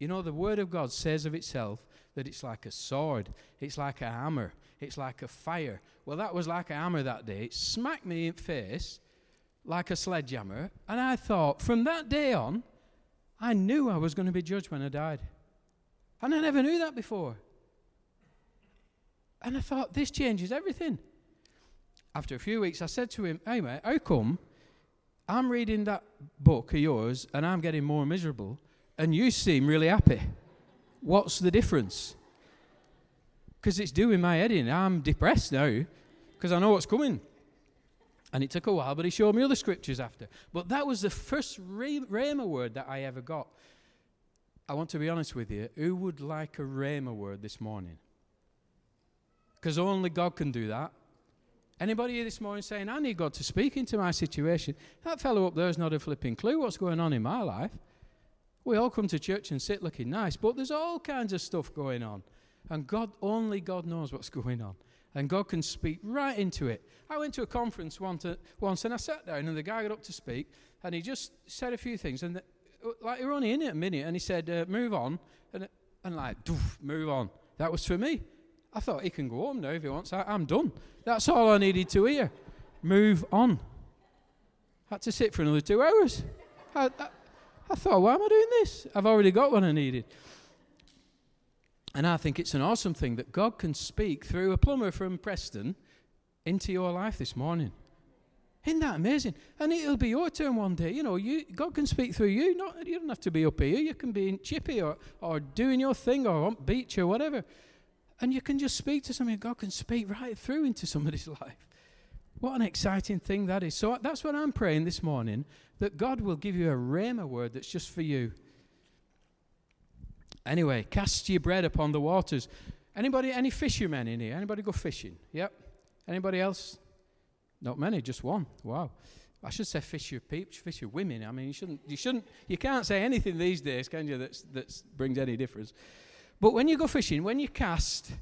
You 0.00 0.08
know, 0.08 0.22
the 0.22 0.32
Word 0.32 0.58
of 0.58 0.70
God 0.70 0.90
says 0.90 1.24
of 1.24 1.36
itself 1.36 1.86
that 2.16 2.26
it's 2.26 2.42
like 2.42 2.66
a 2.66 2.72
sword, 2.72 3.30
it's 3.60 3.78
like 3.78 4.02
a 4.02 4.10
hammer, 4.10 4.52
it's 4.80 4.98
like 4.98 5.22
a 5.22 5.28
fire. 5.28 5.80
Well, 6.04 6.16
that 6.16 6.34
was 6.34 6.48
like 6.48 6.70
a 6.70 6.74
hammer 6.74 7.04
that 7.04 7.26
day. 7.26 7.44
It 7.44 7.54
smacked 7.54 8.04
me 8.04 8.26
in 8.26 8.34
the 8.34 8.42
face 8.42 8.98
like 9.64 9.90
a 9.92 9.96
sledgehammer, 9.96 10.72
and 10.88 11.00
I 11.00 11.14
thought, 11.14 11.62
from 11.62 11.84
that 11.84 12.08
day 12.08 12.32
on, 12.32 12.64
I 13.40 13.52
knew 13.52 13.88
I 13.88 13.96
was 13.98 14.14
going 14.14 14.26
to 14.26 14.32
be 14.32 14.42
judged 14.42 14.70
when 14.70 14.82
I 14.82 14.88
died. 14.88 15.20
And 16.20 16.34
I 16.34 16.40
never 16.40 16.62
knew 16.62 16.78
that 16.80 16.94
before. 16.94 17.36
And 19.42 19.56
I 19.56 19.60
thought, 19.60 19.94
this 19.94 20.10
changes 20.10 20.50
everything. 20.50 20.98
After 22.14 22.36
a 22.36 22.38
few 22.38 22.60
weeks, 22.60 22.80
I 22.80 22.86
said 22.86 23.10
to 23.12 23.24
him, 23.24 23.40
Hey, 23.44 23.60
mate, 23.60 23.80
how 23.82 23.98
come 23.98 24.38
I'm 25.28 25.50
reading 25.50 25.84
that 25.84 26.04
book 26.38 26.72
of 26.72 26.78
yours 26.78 27.26
and 27.34 27.44
I'm 27.44 27.60
getting 27.60 27.84
more 27.84 28.06
miserable, 28.06 28.58
and 28.98 29.14
you 29.14 29.30
seem 29.30 29.66
really 29.66 29.88
happy? 29.88 30.20
What's 31.00 31.38
the 31.38 31.50
difference? 31.50 32.14
Because 33.60 33.80
it's 33.80 33.92
doing 33.92 34.20
my 34.20 34.36
head 34.36 34.52
in. 34.52 34.68
I'm 34.70 35.00
depressed 35.00 35.52
now 35.52 35.84
because 36.32 36.52
I 36.52 36.58
know 36.58 36.70
what's 36.70 36.86
coming. 36.86 37.20
And 38.32 38.42
it 38.42 38.50
took 38.50 38.66
a 38.66 38.72
while, 38.72 38.94
but 38.94 39.04
he 39.04 39.10
showed 39.10 39.34
me 39.34 39.42
other 39.42 39.54
scriptures 39.54 40.00
after. 40.00 40.28
But 40.52 40.68
that 40.68 40.86
was 40.86 41.00
the 41.00 41.10
first 41.10 41.60
Rhema 41.60 42.46
word 42.46 42.74
that 42.74 42.86
I 42.88 43.02
ever 43.02 43.20
got. 43.20 43.48
I 44.68 44.74
want 44.74 44.90
to 44.90 44.98
be 44.98 45.08
honest 45.08 45.34
with 45.34 45.50
you. 45.50 45.68
Who 45.76 45.94
would 45.96 46.20
like 46.20 46.58
a 46.58 46.62
Rhema 46.62 47.14
word 47.14 47.42
this 47.42 47.60
morning? 47.60 47.98
Because 49.54 49.78
only 49.78 50.10
God 50.10 50.36
can 50.36 50.50
do 50.50 50.68
that. 50.68 50.92
Anybody 51.80 52.14
here 52.14 52.24
this 52.24 52.40
morning 52.40 52.62
saying, 52.62 52.88
I 52.88 53.00
need 53.00 53.16
God 53.16 53.32
to 53.34 53.42
speak 53.42 53.76
into 53.76 53.98
my 53.98 54.12
situation? 54.12 54.76
That 55.02 55.20
fellow 55.20 55.46
up 55.46 55.56
there 55.56 55.66
has 55.66 55.76
not 55.76 55.92
a 55.92 55.98
flipping 55.98 56.36
clue 56.36 56.60
what's 56.60 56.76
going 56.76 57.00
on 57.00 57.12
in 57.12 57.22
my 57.22 57.42
life. 57.42 57.72
We 58.64 58.76
all 58.76 58.90
come 58.90 59.08
to 59.08 59.18
church 59.18 59.50
and 59.50 59.60
sit 59.60 59.82
looking 59.82 60.08
nice, 60.08 60.36
but 60.36 60.54
there's 60.54 60.70
all 60.70 61.00
kinds 61.00 61.32
of 61.32 61.40
stuff 61.40 61.74
going 61.74 62.02
on. 62.02 62.22
And 62.70 62.86
God, 62.86 63.10
only 63.20 63.60
God 63.60 63.86
knows 63.86 64.12
what's 64.12 64.30
going 64.30 64.62
on. 64.62 64.76
And 65.16 65.28
God 65.28 65.48
can 65.48 65.62
speak 65.62 65.98
right 66.02 66.38
into 66.38 66.68
it. 66.68 66.88
I 67.10 67.18
went 67.18 67.34
to 67.34 67.42
a 67.42 67.46
conference 67.46 68.00
once, 68.00 68.24
once 68.60 68.84
and 68.84 68.94
I 68.94 68.96
sat 68.96 69.26
down, 69.26 69.46
and 69.46 69.56
the 69.56 69.62
guy 69.62 69.82
got 69.82 69.92
up 69.92 70.02
to 70.04 70.12
speak, 70.12 70.50
and 70.84 70.94
he 70.94 71.02
just 71.02 71.32
said 71.46 71.72
a 71.72 71.76
few 71.76 71.98
things. 71.98 72.22
And 72.22 72.36
the, 72.36 72.42
like, 73.02 73.20
you 73.20 73.26
were 73.26 73.32
only 73.32 73.52
in 73.52 73.62
it 73.62 73.72
a 73.72 73.74
minute, 73.74 74.06
and 74.06 74.14
he 74.14 74.20
said, 74.20 74.48
uh, 74.48 74.64
Move 74.68 74.94
on. 74.94 75.18
And, 75.52 75.68
and 76.04 76.16
like, 76.16 76.36
move 76.80 77.08
on. 77.08 77.30
That 77.58 77.70
was 77.70 77.84
for 77.84 77.98
me. 77.98 78.22
I 78.74 78.80
thought 78.80 79.02
he 79.02 79.10
can 79.10 79.28
go 79.28 79.36
home 79.36 79.60
now 79.60 79.70
if 79.70 79.82
he 79.82 79.88
wants. 79.88 80.12
I, 80.12 80.24
am 80.26 80.46
done. 80.46 80.72
That's 81.04 81.28
all 81.28 81.50
I 81.50 81.58
needed 81.58 81.88
to 81.90 82.04
hear. 82.06 82.30
Move 82.82 83.24
on. 83.32 83.60
Had 84.90 85.02
to 85.02 85.12
sit 85.12 85.32
for 85.32 85.42
another 85.42 85.60
two 85.60 85.80
hours. 85.82 86.24
I, 86.74 86.86
I, 86.98 87.08
I 87.70 87.74
thought, 87.76 88.02
why 88.02 88.14
am 88.14 88.22
I 88.22 88.28
doing 88.28 88.46
this? 88.60 88.86
I've 88.94 89.06
already 89.06 89.30
got 89.30 89.52
what 89.52 89.62
I 89.62 89.72
needed. 89.72 90.04
And 91.94 92.06
I 92.06 92.16
think 92.16 92.40
it's 92.40 92.54
an 92.54 92.60
awesome 92.60 92.94
thing 92.94 93.16
that 93.16 93.30
God 93.30 93.58
can 93.58 93.72
speak 93.72 94.24
through 94.24 94.52
a 94.52 94.58
plumber 94.58 94.90
from 94.90 95.18
Preston 95.18 95.76
into 96.44 96.72
your 96.72 96.90
life 96.90 97.18
this 97.18 97.36
morning. 97.36 97.70
Isn't 98.64 98.80
that 98.80 98.96
amazing? 98.96 99.34
And 99.60 99.72
it'll 99.72 99.96
be 99.96 100.08
your 100.08 100.30
turn 100.30 100.56
one 100.56 100.74
day. 100.74 100.90
You 100.90 101.02
know, 101.02 101.16
you, 101.16 101.44
God 101.54 101.74
can 101.74 101.86
speak 101.86 102.14
through 102.14 102.28
you. 102.28 102.56
Not, 102.56 102.86
you 102.86 102.98
don't 102.98 103.08
have 103.08 103.20
to 103.20 103.30
be 103.30 103.46
up 103.46 103.60
here. 103.60 103.78
You 103.78 103.94
can 103.94 104.10
be 104.10 104.28
in 104.28 104.40
Chippy 104.40 104.80
or, 104.80 104.96
or 105.20 105.38
doing 105.38 105.80
your 105.80 105.94
thing 105.94 106.26
or 106.26 106.46
on 106.46 106.56
beach 106.64 106.98
or 106.98 107.06
whatever. 107.06 107.44
And 108.20 108.32
you 108.32 108.40
can 108.40 108.58
just 108.58 108.76
speak 108.76 109.04
to 109.04 109.12
somebody. 109.12 109.36
God 109.36 109.58
can 109.58 109.70
speak 109.70 110.08
right 110.08 110.38
through 110.38 110.64
into 110.64 110.86
somebody's 110.86 111.28
life. 111.40 111.66
What 112.40 112.54
an 112.54 112.62
exciting 112.62 113.20
thing 113.20 113.46
that 113.46 113.62
is. 113.62 113.74
So 113.74 113.98
that's 114.00 114.22
what 114.24 114.34
I'm 114.34 114.52
praying 114.52 114.84
this 114.84 115.02
morning 115.02 115.44
that 115.78 115.96
God 115.96 116.20
will 116.20 116.36
give 116.36 116.54
you 116.54 116.70
a 116.70 116.74
rhema 116.74 117.26
word 117.26 117.54
that's 117.54 117.68
just 117.68 117.90
for 117.90 118.02
you. 118.02 118.32
Anyway, 120.46 120.86
cast 120.90 121.28
your 121.28 121.40
bread 121.40 121.64
upon 121.64 121.92
the 121.92 122.00
waters. 122.00 122.48
Anybody, 122.94 123.32
any 123.32 123.50
fishermen 123.50 124.06
in 124.08 124.20
here? 124.20 124.34
Anybody 124.34 124.62
go 124.62 124.72
fishing? 124.72 125.16
Yep. 125.32 125.52
Anybody 126.06 126.40
else? 126.40 126.78
Not 127.60 127.78
many, 127.78 128.02
just 128.02 128.22
one. 128.22 128.46
Wow. 128.62 128.90
I 129.42 129.50
should 129.50 129.66
say 129.66 129.80
fisher 129.80 130.20
peeps, 130.20 130.58
fisher 130.58 130.88
women. 130.88 131.24
I 131.24 131.30
mean, 131.30 131.48
you 131.48 131.52
shouldn't, 131.52 131.80
you 131.86 131.96
shouldn't, 131.96 132.26
you 132.48 132.56
can't 132.56 132.86
say 132.86 133.02
anything 133.02 133.36
these 133.36 133.60
days, 133.60 133.88
can 133.88 134.06
you? 134.06 134.16
That 134.18 134.42
that 134.52 134.82
brings 134.96 135.18
any 135.18 135.36
difference. 135.36 135.72
But 136.44 136.52
when 136.52 136.68
you 136.68 136.76
go 136.76 136.86
fishing, 136.86 137.24
when 137.24 137.40
you 137.40 137.48
cast, 137.48 138.12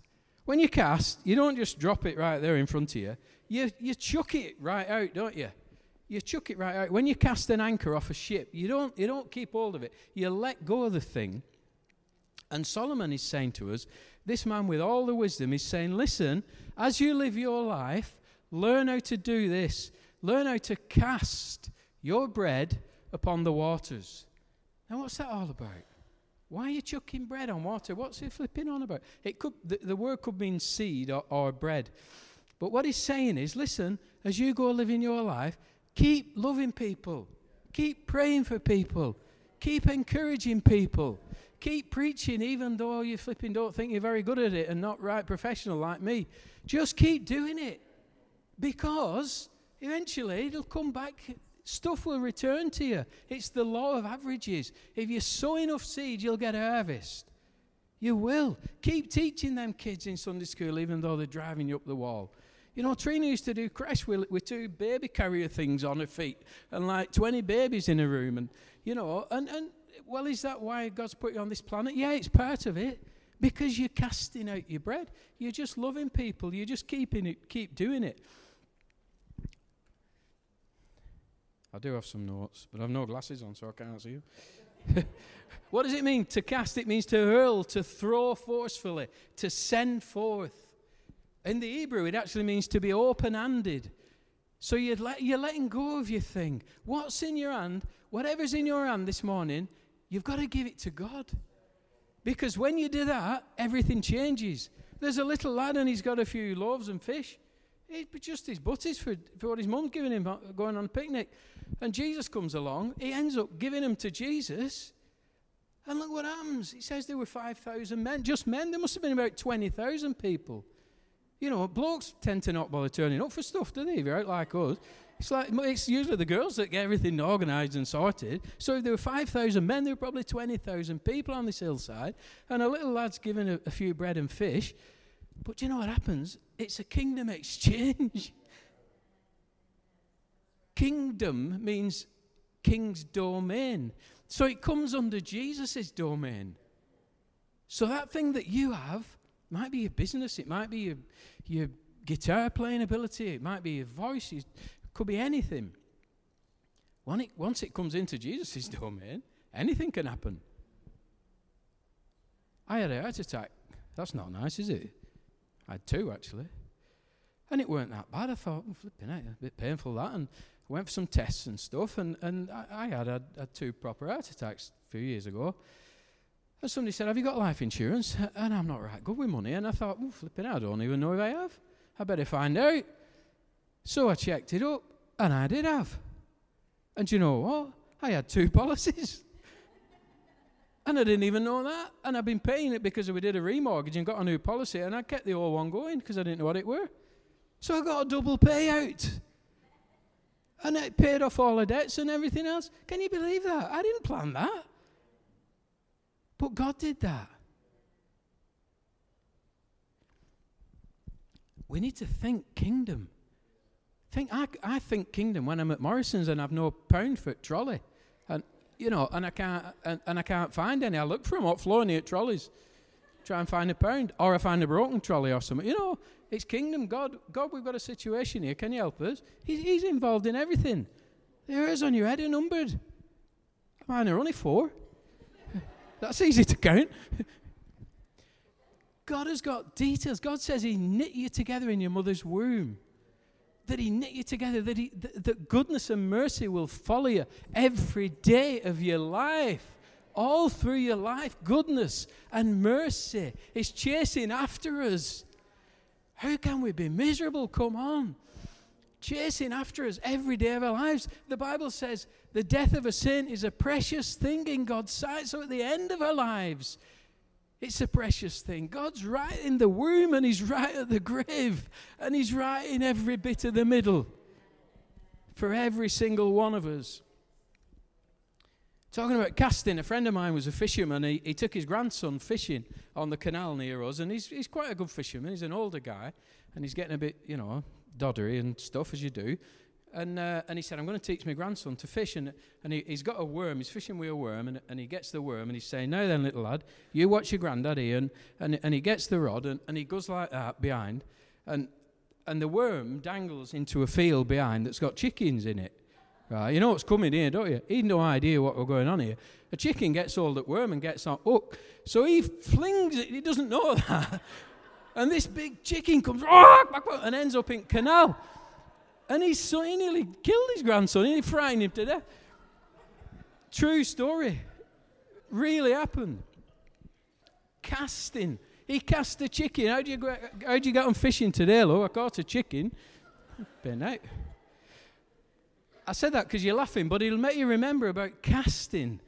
when 0.45 0.61
you 0.61 0.69
cast, 0.69 1.19
you 1.25 1.35
don't 1.35 1.57
just 1.57 1.81
drop 1.81 2.07
it 2.07 2.17
right 2.17 2.41
there 2.41 2.57
in 2.57 2.67
front 2.67 2.95
of 2.95 3.01
you. 3.01 3.17
You 3.49 3.69
you 3.81 3.97
chuck 3.97 4.37
it 4.37 4.55
right 4.61 4.89
out, 4.89 5.13
don't 5.13 5.37
you? 5.37 5.49
You 6.07 6.21
chuck 6.21 6.49
it 6.51 6.57
right 6.57 6.77
out. 6.77 6.93
When 6.93 7.09
you 7.09 7.17
cast 7.17 7.51
an 7.51 7.61
anchor 7.61 7.97
off 7.97 8.11
a 8.11 8.15
ship, 8.15 8.51
you 8.53 8.69
don't 8.69 8.97
you 8.97 9.09
don't 9.09 9.29
keep 9.29 9.51
hold 9.51 9.75
of 9.75 9.83
it. 9.83 9.93
You 10.15 10.31
let 10.31 10.65
go 10.65 10.85
of 10.85 10.93
the 10.93 11.01
thing. 11.01 11.43
And 12.53 12.65
Solomon 12.65 13.13
is 13.13 13.23
saying 13.23 13.53
to 13.55 13.73
us, 13.73 13.89
this 14.25 14.47
man 14.47 14.69
with 14.69 14.81
all 14.81 15.05
the 15.05 15.17
wisdom 15.17 15.53
is 15.53 15.65
saying, 15.65 15.97
listen, 15.97 16.45
as 16.79 17.01
you 17.01 17.15
live 17.15 17.37
your 17.37 17.65
life, 17.65 18.21
learn 18.53 18.87
how 18.87 19.01
to 19.01 19.17
do 19.17 19.49
this. 19.49 19.91
Learn 20.23 20.47
how 20.47 20.59
to 20.59 20.77
cast 20.77 21.71
your 22.03 22.29
bread 22.29 22.79
upon 23.13 23.43
the 23.43 23.53
waters. 23.53 24.27
Now, 24.89 25.01
what's 25.01 25.17
that 25.17 25.27
all 25.27 25.51
about? 25.51 25.92
Why 26.53 26.65
are 26.65 26.71
you 26.71 26.83
chucking 26.83 27.25
bread 27.25 27.49
on 27.49 27.63
water? 27.63 27.95
What's 27.95 28.21
he 28.21 28.29
flipping 28.29 28.69
on 28.69 28.83
about? 28.83 29.01
It 29.25 29.39
could 29.39 29.55
the, 29.65 29.79
the 29.83 29.97
word 29.97 30.21
could 30.21 30.39
mean 30.39 30.61
seed 30.61 31.11
or, 31.11 31.25
or 31.31 31.51
bread. 31.51 31.89
But 32.59 32.73
what 32.73 32.85
he's 32.85 32.99
saying 32.99 33.39
is, 33.39 33.57
listen, 33.57 33.99
as 34.23 34.39
you 34.39 34.53
go 34.53 34.71
living 34.71 35.01
your 35.01 35.23
life, 35.23 35.57
keep 35.95 36.35
loving 36.37 36.71
people, 36.71 37.27
keep 37.73 38.07
praying 38.07 38.45
for 38.45 38.59
people, 38.59 39.17
keep 39.61 39.89
encouraging 39.89 40.61
people, 40.61 41.19
keep 41.59 41.91
preaching, 41.91 42.43
even 42.43 42.77
though 42.77 43.01
you 43.01 43.17
flipping 43.17 43.55
don't 43.55 43.75
think 43.75 43.91
you're 43.91 44.03
very 44.03 44.23
good 44.23 44.39
at 44.39 44.53
it 44.53 44.69
and 44.69 44.79
not 44.79 45.01
right 45.01 45.25
professional 45.25 45.79
like 45.79 46.03
me. 46.03 46.27
Just 46.67 46.99
keep 46.99 47.25
doing 47.25 47.59
it 47.59 47.81
because 48.61 49.49
eventually 49.81 50.49
it'll 50.49 50.65
come 50.65 50.93
back 50.93 51.15
stuff 51.65 52.07
will 52.07 52.21
return 52.21 52.71
to 52.71 52.85
you. 52.85 53.07
It's 53.29 53.49
the 53.49 53.65
law 53.65 53.97
of 53.97 54.05
averages. 54.05 54.73
If 54.95 55.11
you 55.11 55.21
sow 55.21 55.57
enough 55.57 55.85
seed, 55.85 56.23
you'll 56.23 56.37
get 56.37 56.55
a 56.55 56.61
harvest. 56.61 57.31
You 58.01 58.17
will. 58.17 58.59
Keep 58.83 59.11
teaching 59.13 59.55
them 59.55 59.73
kids 59.73 60.07
in 60.07 60.17
Sunday 60.17 60.45
school, 60.45 60.79
even 60.79 61.01
though 61.01 61.17
they're 61.17 61.27
driving 61.27 61.69
you 61.69 61.77
up 61.77 61.85
the 61.87 61.95
wall. 61.95 62.33
You 62.75 62.83
know, 62.83 62.95
Trina 62.95 63.27
used 63.27 63.45
to 63.45 63.55
do 63.55 63.69
crèche 63.69 64.07
with, 64.07 64.31
with 64.31 64.45
two 64.45 64.69
baby 64.69 65.07
carrier 65.07 65.47
things 65.47 65.85
on 65.85 66.01
her 66.01 66.07
feet 66.07 66.43
and 66.71 66.87
like 66.87 67.13
20 67.13 67.43
babies 67.43 67.89
in 67.89 68.01
a 68.01 68.09
room. 68.09 68.39
And, 68.39 68.49
you 68.85 68.95
know, 68.95 69.27
and, 69.31 69.49
and 69.49 69.69
well, 70.07 70.27
is 70.27 70.43
that 70.43 70.61
why 70.61 70.89
God's 70.89 71.15
put 71.15 71.35
you 71.35 71.41
on 71.41 71.49
this 71.49 71.61
planet? 71.61 71.95
Yeah, 71.95 72.13
it's 72.13 72.29
part 72.29 72.67
of 72.67 72.77
it. 72.77 73.07
Because 73.41 73.79
you're 73.79 73.89
casting 73.89 74.49
out 74.49 74.71
your 74.71 74.81
bread. 74.81 75.11
You're 75.39 75.53
just 75.53 75.77
loving 75.77 76.09
people. 76.09 76.55
You're 76.55 76.65
just 76.65 76.87
keeping 76.87 77.27
it, 77.27 77.49
keep 77.49 77.75
doing 77.75 78.05
it. 78.05 78.21
I 81.75 81.79
do 81.79 81.95
have 81.95 82.05
some 82.05 82.27
notes, 82.27 82.67
but 82.71 82.83
I've 82.83 82.91
no 82.91 83.07
glasses 83.07 83.43
on, 83.43 83.55
so 83.55 83.69
I 83.69 83.73
can't 83.73 84.01
see 84.01 84.11
you. 84.11 84.23
what 85.71 85.85
does 85.85 85.95
it 85.95 86.05
mean? 86.05 86.25
To 86.27 86.43
cast, 86.43 86.77
it 86.77 86.87
means 86.87 87.07
to 87.07 87.17
hurl, 87.17 87.65
to 87.65 87.83
throw 87.83 88.35
forcefully, 88.35 89.09
to 89.37 89.49
send 89.49 90.03
forth. 90.03 90.67
In 91.45 91.61
the 91.61 91.71
Hebrew, 91.71 92.05
it 92.05 92.15
actually 92.15 92.45
means 92.45 92.69
to 92.69 92.81
be 92.81 92.93
open 92.93 93.35
handed. 93.35 93.91
So 94.61 94.77
you're, 94.77 94.97
let, 94.97 95.23
you're 95.23 95.39
letting 95.39 95.69
go 95.69 95.99
of 95.99 96.09
your 96.09 96.21
thing. 96.21 96.63
What's 96.85 97.23
in 97.23 97.37
your 97.37 97.53
hand, 97.53 97.83
whatever's 98.11 98.55
in 98.55 98.67
your 98.67 98.87
hand 98.87 99.09
this 99.09 99.25
morning, 99.25 99.67
you've 100.09 100.25
got 100.25 100.37
to 100.37 100.47
give 100.47 100.67
it 100.67 100.79
to 100.81 100.91
God. 100.91 101.27
Because 102.23 102.57
when 102.57 102.79
you 102.79 102.89
do 102.89 103.05
that, 103.07 103.45
everything 103.59 104.01
changes. 104.01 104.71
There's 105.01 105.19
a 105.19 105.25
little 105.25 105.53
lad 105.53 105.77
and 105.77 105.89
he's 105.89 106.03
got 106.03 106.21
a 106.21 106.25
few 106.25 106.55
loaves 106.55 106.89
and 106.89 107.03
fish. 107.03 107.39
He'd 107.89 108.09
just 108.23 108.47
his 108.47 108.59
butties 108.59 108.99
for, 108.99 109.17
for 109.39 109.49
what 109.49 109.59
his 109.59 109.67
mum's 109.67 109.91
giving 109.91 110.13
him 110.13 110.27
uh, 110.27 110.37
going 110.55 110.77
on 110.77 110.85
a 110.85 110.89
picnic. 110.89 111.31
And 111.81 111.93
Jesus 111.93 112.29
comes 112.29 112.55
along. 112.55 112.95
He 112.99 113.13
ends 113.13 113.37
up 113.37 113.59
giving 113.59 113.83
them 113.83 113.97
to 113.97 114.11
Jesus. 114.11 114.93
And 115.87 115.99
look 115.99 116.13
what 116.13 116.25
happens. 116.25 116.71
He 116.71 116.81
says 116.81 117.07
there 117.07 117.17
were 117.17 117.27
5,000 117.27 118.03
men, 118.03 118.23
just 118.23 118.47
men. 118.47 118.71
There 118.71 118.79
must 118.79 118.95
have 118.95 119.03
been 119.03 119.13
about 119.13 119.37
20,000 119.37 120.15
people. 120.19 120.65
You 121.41 121.51
know, 121.51 121.67
blokes 121.67 122.15
tend 122.21 122.45
to 122.45 122.53
not 122.53 122.71
bother 122.71 122.89
turning 122.89 123.21
up 123.21 123.33
for 123.33 123.43
stuff, 123.43 123.73
do 123.73 123.85
they? 123.85 123.95
If 123.95 124.07
you're 124.07 124.19
out 124.19 124.29
like 124.29 124.55
us. 124.55 124.77
It's 125.19 125.31
like 125.31 125.49
it's 125.53 125.89
usually 125.89 126.17
the 126.17 126.25
girls 126.25 126.57
that 126.57 126.71
get 126.71 126.85
everything 126.85 127.21
organised 127.21 127.75
and 127.75 127.87
sorted. 127.87 128.43
So 128.59 128.77
if 128.77 128.85
there 128.85 128.93
were 128.93 128.99
5,000 128.99 129.65
men, 129.65 129.85
there 129.85 129.93
were 129.93 129.97
probably 129.97 130.25
20,000 130.25 131.03
people 131.05 131.35
on 131.35 131.47
this 131.47 131.61
hillside. 131.61 132.15
And 132.49 132.63
a 132.63 132.69
little 132.69 132.93
lad's 132.93 133.19
given 133.19 133.49
a, 133.49 133.61
a 133.67 133.71
few 133.71 133.95
bread 133.95 134.17
and 134.17 134.31
fish. 134.31 134.75
But 135.45 135.57
do 135.57 135.65
you 135.65 135.71
know 135.71 135.79
what 135.79 135.89
happens? 135.89 136.39
It's 136.59 136.79
a 136.79 136.85
kingdom 136.85 137.29
exchange. 137.29 138.33
kingdom 140.75 141.63
means 141.65 142.07
king's 142.63 143.05
domain. 143.05 143.93
So 144.27 144.47
it 144.47 144.61
comes 144.61 144.95
under 144.95 145.21
Jesus' 145.21 145.91
domain. 145.91 146.57
So 147.69 147.87
that 147.87 148.11
thing 148.11 148.33
that 148.35 148.47
you 148.47 148.73
have 148.73 149.07
might 149.51 149.71
be 149.71 149.79
your 149.79 149.91
business, 149.91 150.39
it 150.39 150.47
might 150.47 150.71
be 150.71 150.79
your, 150.79 150.97
your 151.47 151.69
guitar 152.05 152.51
playing 152.51 152.83
ability, 152.83 153.35
it 153.35 153.43
might 153.43 153.63
be 153.63 153.73
your 153.73 153.87
voice, 153.87 154.33
it 154.33 154.45
could 154.95 155.07
be 155.07 155.19
anything. 155.19 155.73
It, 157.07 157.31
once 157.37 157.63
it 157.63 157.75
comes 157.75 157.95
into 157.95 158.19
Jesus' 158.19 158.69
domain, 158.69 159.23
anything 159.53 159.91
can 159.91 160.07
happen. 160.07 160.41
I 162.69 162.79
had 162.79 162.91
a 162.91 163.03
heart 163.03 163.19
attack. 163.19 163.51
That's 163.97 164.15
not 164.15 164.33
nice, 164.33 164.59
is 164.59 164.71
it? 164.71 164.91
I 165.69 165.73
had 165.73 165.87
two 165.87 166.13
actually. 166.13 166.47
And 167.51 167.61
it 167.61 167.69
weren't 167.69 167.91
that 167.91 168.11
bad. 168.11 168.31
I 168.31 168.35
thought, 168.35 168.65
oh, 168.69 168.75
flipping 168.81 169.11
it, 169.11 169.27
a 169.27 169.43
bit 169.43 169.57
painful 169.59 169.95
that. 169.97 170.15
And 170.15 170.29
went 170.73 170.87
for 170.87 170.93
some 170.93 171.07
tests 171.07 171.47
and 171.47 171.61
stuff. 171.61 171.99
And, 171.99 172.17
and 172.23 172.51
I, 172.51 172.65
I 172.73 172.87
had, 172.89 173.07
had, 173.07 173.55
two 173.55 173.73
proper 173.73 174.09
heart 174.09 174.29
attacks 174.31 174.73
a 174.89 174.91
few 174.91 175.01
years 175.01 175.27
ago. 175.27 175.55
And 176.61 176.71
somebody 176.71 176.93
said, 176.93 177.09
Have 177.09 177.19
you 177.19 177.25
got 177.25 177.39
life 177.39 177.61
insurance? 177.63 178.17
And 178.35 178.55
I'm 178.55 178.67
not 178.67 178.83
right 178.83 179.05
good 179.05 179.19
with 179.19 179.29
money. 179.29 179.53
And 179.53 179.67
I 179.67 179.73
thought, 179.73 179.99
oh, 180.01 180.11
flipping 180.11 180.47
out! 180.47 180.57
I 180.57 180.59
don't 180.61 180.83
even 180.83 180.99
know 180.99 181.13
if 181.13 181.21
I 181.21 181.29
have. 181.29 181.53
I 181.99 182.05
better 182.05 182.25
find 182.25 182.57
out. 182.57 182.85
So 183.85 184.09
I 184.09 184.15
checked 184.15 184.53
it 184.53 184.63
up, 184.63 184.83
and 185.19 185.33
I 185.33 185.47
did 185.47 185.65
have. 185.65 185.99
And 186.97 187.11
you 187.11 187.19
know 187.19 187.39
what? 187.39 187.69
I 188.01 188.13
had 188.13 188.29
two 188.29 188.49
policies. 188.61 189.23
and 190.87 190.99
I 190.99 191.05
didn't 191.05 191.25
even 191.25 191.45
know 191.45 191.63
that. 191.65 191.91
And 192.05 192.17
I've 192.17 192.25
been 192.25 192.41
paying 192.41 192.73
it 192.73 192.83
because 192.83 193.11
we 193.11 193.21
did 193.21 193.37
a 193.37 193.41
remortgage 193.41 193.97
and 193.97 194.07
got 194.07 194.21
a 194.21 194.25
new 194.25 194.39
policy, 194.39 194.81
and 194.81 194.95
I 194.95 195.03
kept 195.03 195.27
the 195.27 195.35
old 195.35 195.55
one 195.55 195.69
going 195.69 195.99
because 195.99 196.17
I 196.17 196.23
didn't 196.23 196.39
know 196.39 196.47
what 196.47 196.57
it 196.57 196.67
were. 196.67 196.89
So 197.61 197.79
I 197.79 197.85
got 197.85 198.07
a 198.07 198.09
double 198.09 198.39
payout. 198.39 199.21
And 200.65 200.77
it 200.77 200.97
paid 200.97 201.23
off 201.23 201.39
all 201.39 201.57
the 201.57 201.67
debts 201.67 201.99
and 201.99 202.09
everything 202.09 202.47
else. 202.47 202.71
Can 202.87 203.01
you 203.01 203.09
believe 203.09 203.43
that? 203.45 203.71
I 203.71 203.83
didn't 203.83 204.05
plan 204.05 204.33
that. 204.35 204.65
But 206.39 206.55
God 206.55 206.79
did 206.79 207.01
that. 207.01 207.29
We 211.69 211.81
need 211.81 211.97
to 211.97 212.07
think 212.07 212.45
kingdom. 212.55 213.09
Think 214.11 214.29
I, 214.31 214.47
I 214.63 214.79
think 214.79 215.11
kingdom 215.11 215.47
when 215.47 215.59
I'm 215.59 215.71
at 215.71 215.81
Morrison's 215.81 216.29
and 216.29 216.41
I've 216.41 216.53
no 216.53 216.71
pound 216.71 217.19
for 217.19 217.33
trolley, 217.33 217.81
and 218.29 218.43
you 218.77 218.91
know, 218.91 219.09
and 219.11 219.25
I 219.25 219.31
can't 219.31 219.65
and, 219.87 219.99
and 220.07 220.19
I 220.19 220.23
can't 220.23 220.53
find 220.53 220.85
any. 220.85 220.99
I 220.99 221.05
look 221.05 221.25
for 221.25 221.39
them 221.39 221.47
up 221.47 221.59
floor 221.59 221.87
near 221.87 222.03
trolleys, 222.03 222.51
try 223.25 223.41
and 223.41 223.49
find 223.49 223.71
a 223.71 223.75
pound, 223.75 224.13
or 224.21 224.35
I 224.35 224.39
find 224.39 224.63
a 224.63 224.67
broken 224.67 225.01
trolley 225.01 225.33
or 225.33 225.41
something. 225.41 225.67
You 225.67 225.79
know, 225.79 225.99
it's 226.33 226.45
kingdom. 226.45 226.87
God, 226.87 227.19
God, 227.31 227.51
we've 227.53 227.65
got 227.65 227.75
a 227.75 227.81
situation 227.81 228.43
here. 228.43 228.55
Can 228.55 228.73
you 228.73 228.81
help 228.81 229.01
us? 229.03 229.23
He's, 229.45 229.63
he's 229.63 229.85
involved 229.85 230.27
in 230.27 230.35
everything. 230.35 230.87
The 231.47 231.53
hairs 231.53 231.83
on 231.83 231.93
your 231.93 232.09
head 232.09 232.21
are 232.21 232.29
numbered. 232.29 232.81
Mine 233.87 234.09
are 234.09 234.19
only 234.19 234.33
four. 234.33 234.71
That's 236.01 236.21
easy 236.23 236.45
to 236.45 236.57
count. 236.57 236.91
God 239.05 239.27
has 239.27 239.43
got 239.43 239.77
details. 239.77 240.21
God 240.21 240.41
says 240.41 240.63
He 240.63 240.79
knit 240.79 241.13
you 241.13 241.29
together 241.29 241.69
in 241.69 241.83
your 241.83 241.91
mother's 241.91 242.25
womb 242.25 242.79
that 243.67 243.79
He 243.79 243.91
knit 243.91 244.13
you 244.13 244.23
together, 244.23 244.63
that, 244.63 244.77
he, 244.77 244.89
th- 244.89 245.15
that 245.17 245.49
goodness 245.49 245.91
and 245.91 246.09
mercy 246.09 246.49
will 246.49 246.67
follow 246.67 247.07
you 247.07 247.27
every 247.55 248.09
day 248.09 248.61
of 248.63 248.83
your 248.83 248.99
life. 248.99 249.67
All 250.15 250.49
through 250.49 250.77
your 250.77 250.97
life, 250.97 251.37
goodness 251.45 252.07
and 252.33 252.63
mercy 252.63 253.35
is 253.55 253.71
chasing 253.71 254.31
after 254.31 254.83
us. 254.83 255.25
How 256.23 256.37
can 256.37 256.61
we 256.61 256.71
be 256.71 256.89
miserable? 256.89 257.49
Come 257.49 257.75
on. 257.75 258.15
Chasing 259.01 259.53
after 259.53 259.85
us 259.85 259.99
every 260.05 260.37
day 260.37 260.55
of 260.55 260.63
our 260.63 260.71
lives. 260.71 261.09
The 261.27 261.37
Bible 261.37 261.69
says 261.69 262.07
the 262.33 262.45
death 262.45 262.75
of 262.75 262.87
a 262.87 262.93
saint 262.93 263.29
is 263.29 263.43
a 263.43 263.51
precious 263.51 264.15
thing 264.15 264.47
in 264.47 264.65
God's 264.65 264.93
sight. 264.93 265.27
So 265.27 265.43
at 265.43 265.49
the 265.49 265.61
end 265.61 265.91
of 265.91 266.01
our 266.01 266.15
lives, 266.15 266.79
it's 267.61 267.81
a 267.81 267.89
precious 267.89 268.41
thing. 268.41 268.69
God's 268.69 269.05
right 269.05 269.37
in 269.45 269.59
the 269.59 269.69
womb 269.69 270.15
and 270.15 270.25
He's 270.25 270.45
right 270.45 270.73
at 270.77 270.89
the 270.89 271.01
grave 271.01 271.69
and 271.99 272.15
He's 272.15 272.33
right 272.33 272.71
in 272.71 272.85
every 272.85 273.17
bit 273.17 273.43
of 273.43 273.55
the 273.55 273.65
middle 273.65 274.07
for 275.35 275.53
every 275.53 275.89
single 275.89 276.35
one 276.35 276.55
of 276.55 276.67
us. 276.67 277.03
Talking 278.93 279.17
about 279.17 279.37
casting, 279.37 279.79
a 279.79 279.83
friend 279.83 280.07
of 280.07 280.13
mine 280.13 280.35
was 280.35 280.47
a 280.47 280.53
fisherman. 280.53 281.03
He, 281.03 281.23
he 281.25 281.33
took 281.33 281.55
his 281.55 281.65
grandson 281.65 282.19
fishing 282.19 282.67
on 282.95 283.09
the 283.09 283.17
canal 283.17 283.57
near 283.57 283.83
us, 283.83 284.01
and 284.01 284.13
he's, 284.13 284.27
he's 284.27 284.47
quite 284.47 284.71
a 284.71 284.75
good 284.75 284.91
fisherman. 284.91 285.31
He's 285.31 285.41
an 285.41 285.53
older 285.53 285.81
guy, 285.81 286.13
and 286.55 286.63
he's 286.63 286.75
getting 286.75 286.93
a 286.93 286.99
bit, 286.99 287.17
you 287.27 287.39
know, 287.39 287.65
doddery 287.97 288.39
and 288.39 288.59
stuff 288.61 288.93
as 288.93 289.03
you 289.03 289.09
do. 289.09 289.39
And, 289.95 290.19
uh, 290.19 290.43
and 290.47 290.59
he 290.59 290.63
said, 290.63 290.79
I'm 290.79 290.85
going 290.85 290.99
to 290.99 291.05
teach 291.05 291.25
my 291.25 291.33
grandson 291.33 291.75
to 291.77 291.87
fish. 291.87 292.17
And, 292.17 292.35
and 292.65 292.73
he, 292.73 292.85
has 292.89 293.03
got 293.03 293.19
a 293.19 293.25
worm. 293.25 293.59
He's 293.59 293.71
fishing 293.71 293.97
with 293.97 294.11
a 294.11 294.17
worm. 294.17 294.49
And, 294.49 294.61
and 294.69 294.79
he 294.79 294.87
gets 294.87 295.11
the 295.11 295.21
worm. 295.21 295.43
And 295.43 295.53
he's 295.53 295.67
saying, 295.67 295.91
Now 295.91 296.07
then, 296.07 296.23
little 296.23 296.43
lad, 296.43 296.65
you 296.93 297.09
watch 297.09 297.31
your 297.31 297.39
granddad, 297.39 297.79
Ian. 297.79 298.11
And, 298.41 298.59
and 298.63 298.73
he 298.73 298.81
gets 298.81 299.07
the 299.07 299.21
rod. 299.21 299.45
And, 299.45 299.61
and 299.69 299.77
he 299.77 299.85
goes 299.85 300.09
like 300.09 300.31
that 300.31 300.63
behind. 300.63 301.05
And, 301.47 301.69
and 302.27 302.41
the 302.41 302.49
worm 302.49 303.01
dangles 303.01 303.53
into 303.53 303.83
a 303.83 303.87
field 303.87 304.29
behind 304.29 304.67
that's 304.67 304.79
got 304.79 304.97
chickens 304.97 305.45
in 305.45 305.59
it. 305.59 305.77
Right? 306.31 306.51
You 306.55 306.61
know 306.61 306.71
what's 306.71 306.85
coming 306.85 307.13
here, 307.13 307.31
don't 307.31 307.51
you? 307.51 307.61
He'd 307.69 307.85
no 307.85 308.01
idea 308.01 308.41
what 308.41 308.57
was 308.57 308.67
going 308.67 308.89
on 308.89 309.01
here. 309.01 309.17
A 309.53 309.57
chicken 309.57 309.93
gets 309.93 310.15
hold 310.15 310.39
of 310.39 310.49
worm 310.49 310.73
and 310.73 310.81
gets 310.81 311.07
on 311.07 311.19
hook. 311.25 311.59
So 311.85 312.05
he 312.05 312.23
flings 312.23 312.97
it. 312.97 313.09
He 313.09 313.21
doesn't 313.21 313.49
know 313.49 313.75
that. 313.89 314.21
and 314.95 315.11
this 315.11 315.27
big 315.27 315.63
chicken 315.63 316.01
comes 316.01 316.23
and 317.03 317.15
ends 317.15 317.37
up 317.37 317.51
in 317.51 317.65
canal. 317.65 318.17
And 319.09 319.23
his 319.23 319.39
son, 319.39 319.67
he 319.67 319.77
nearly 319.77 320.09
killed 320.23 320.51
his 320.55 320.63
grandson. 320.63 321.05
He 321.05 321.21
frightened 321.21 321.65
him 321.65 321.71
to 321.73 321.85
death. 321.85 322.03
True 323.51 323.85
story. 323.85 324.41
Really 325.31 325.73
happened. 325.73 326.23
Casting. 327.61 328.39
He 328.67 328.81
cast 328.81 329.21
a 329.21 329.29
chicken. 329.29 329.67
How 329.67 329.83
do 329.83 329.91
you, 329.91 329.99
go, 329.99 330.17
how 330.47 330.59
do 330.59 330.69
you 330.69 330.73
get 330.73 330.87
on 330.87 330.95
fishing 330.95 331.31
today, 331.31 331.63
love? 331.63 331.83
I 331.83 331.89
caught 331.89 332.19
a 332.19 332.25
chicken. 332.25 332.73
Been 333.63 333.83
out. 333.83 333.99
I 335.93 335.95
said 335.95 336.15
that 336.15 336.27
because 336.27 336.43
you're 336.43 336.55
laughing, 336.55 336.89
but 336.89 337.03
it'll 337.03 337.19
make 337.19 337.37
you 337.37 337.47
remember 337.47 337.89
about 337.89 338.23
casting. 338.23 338.99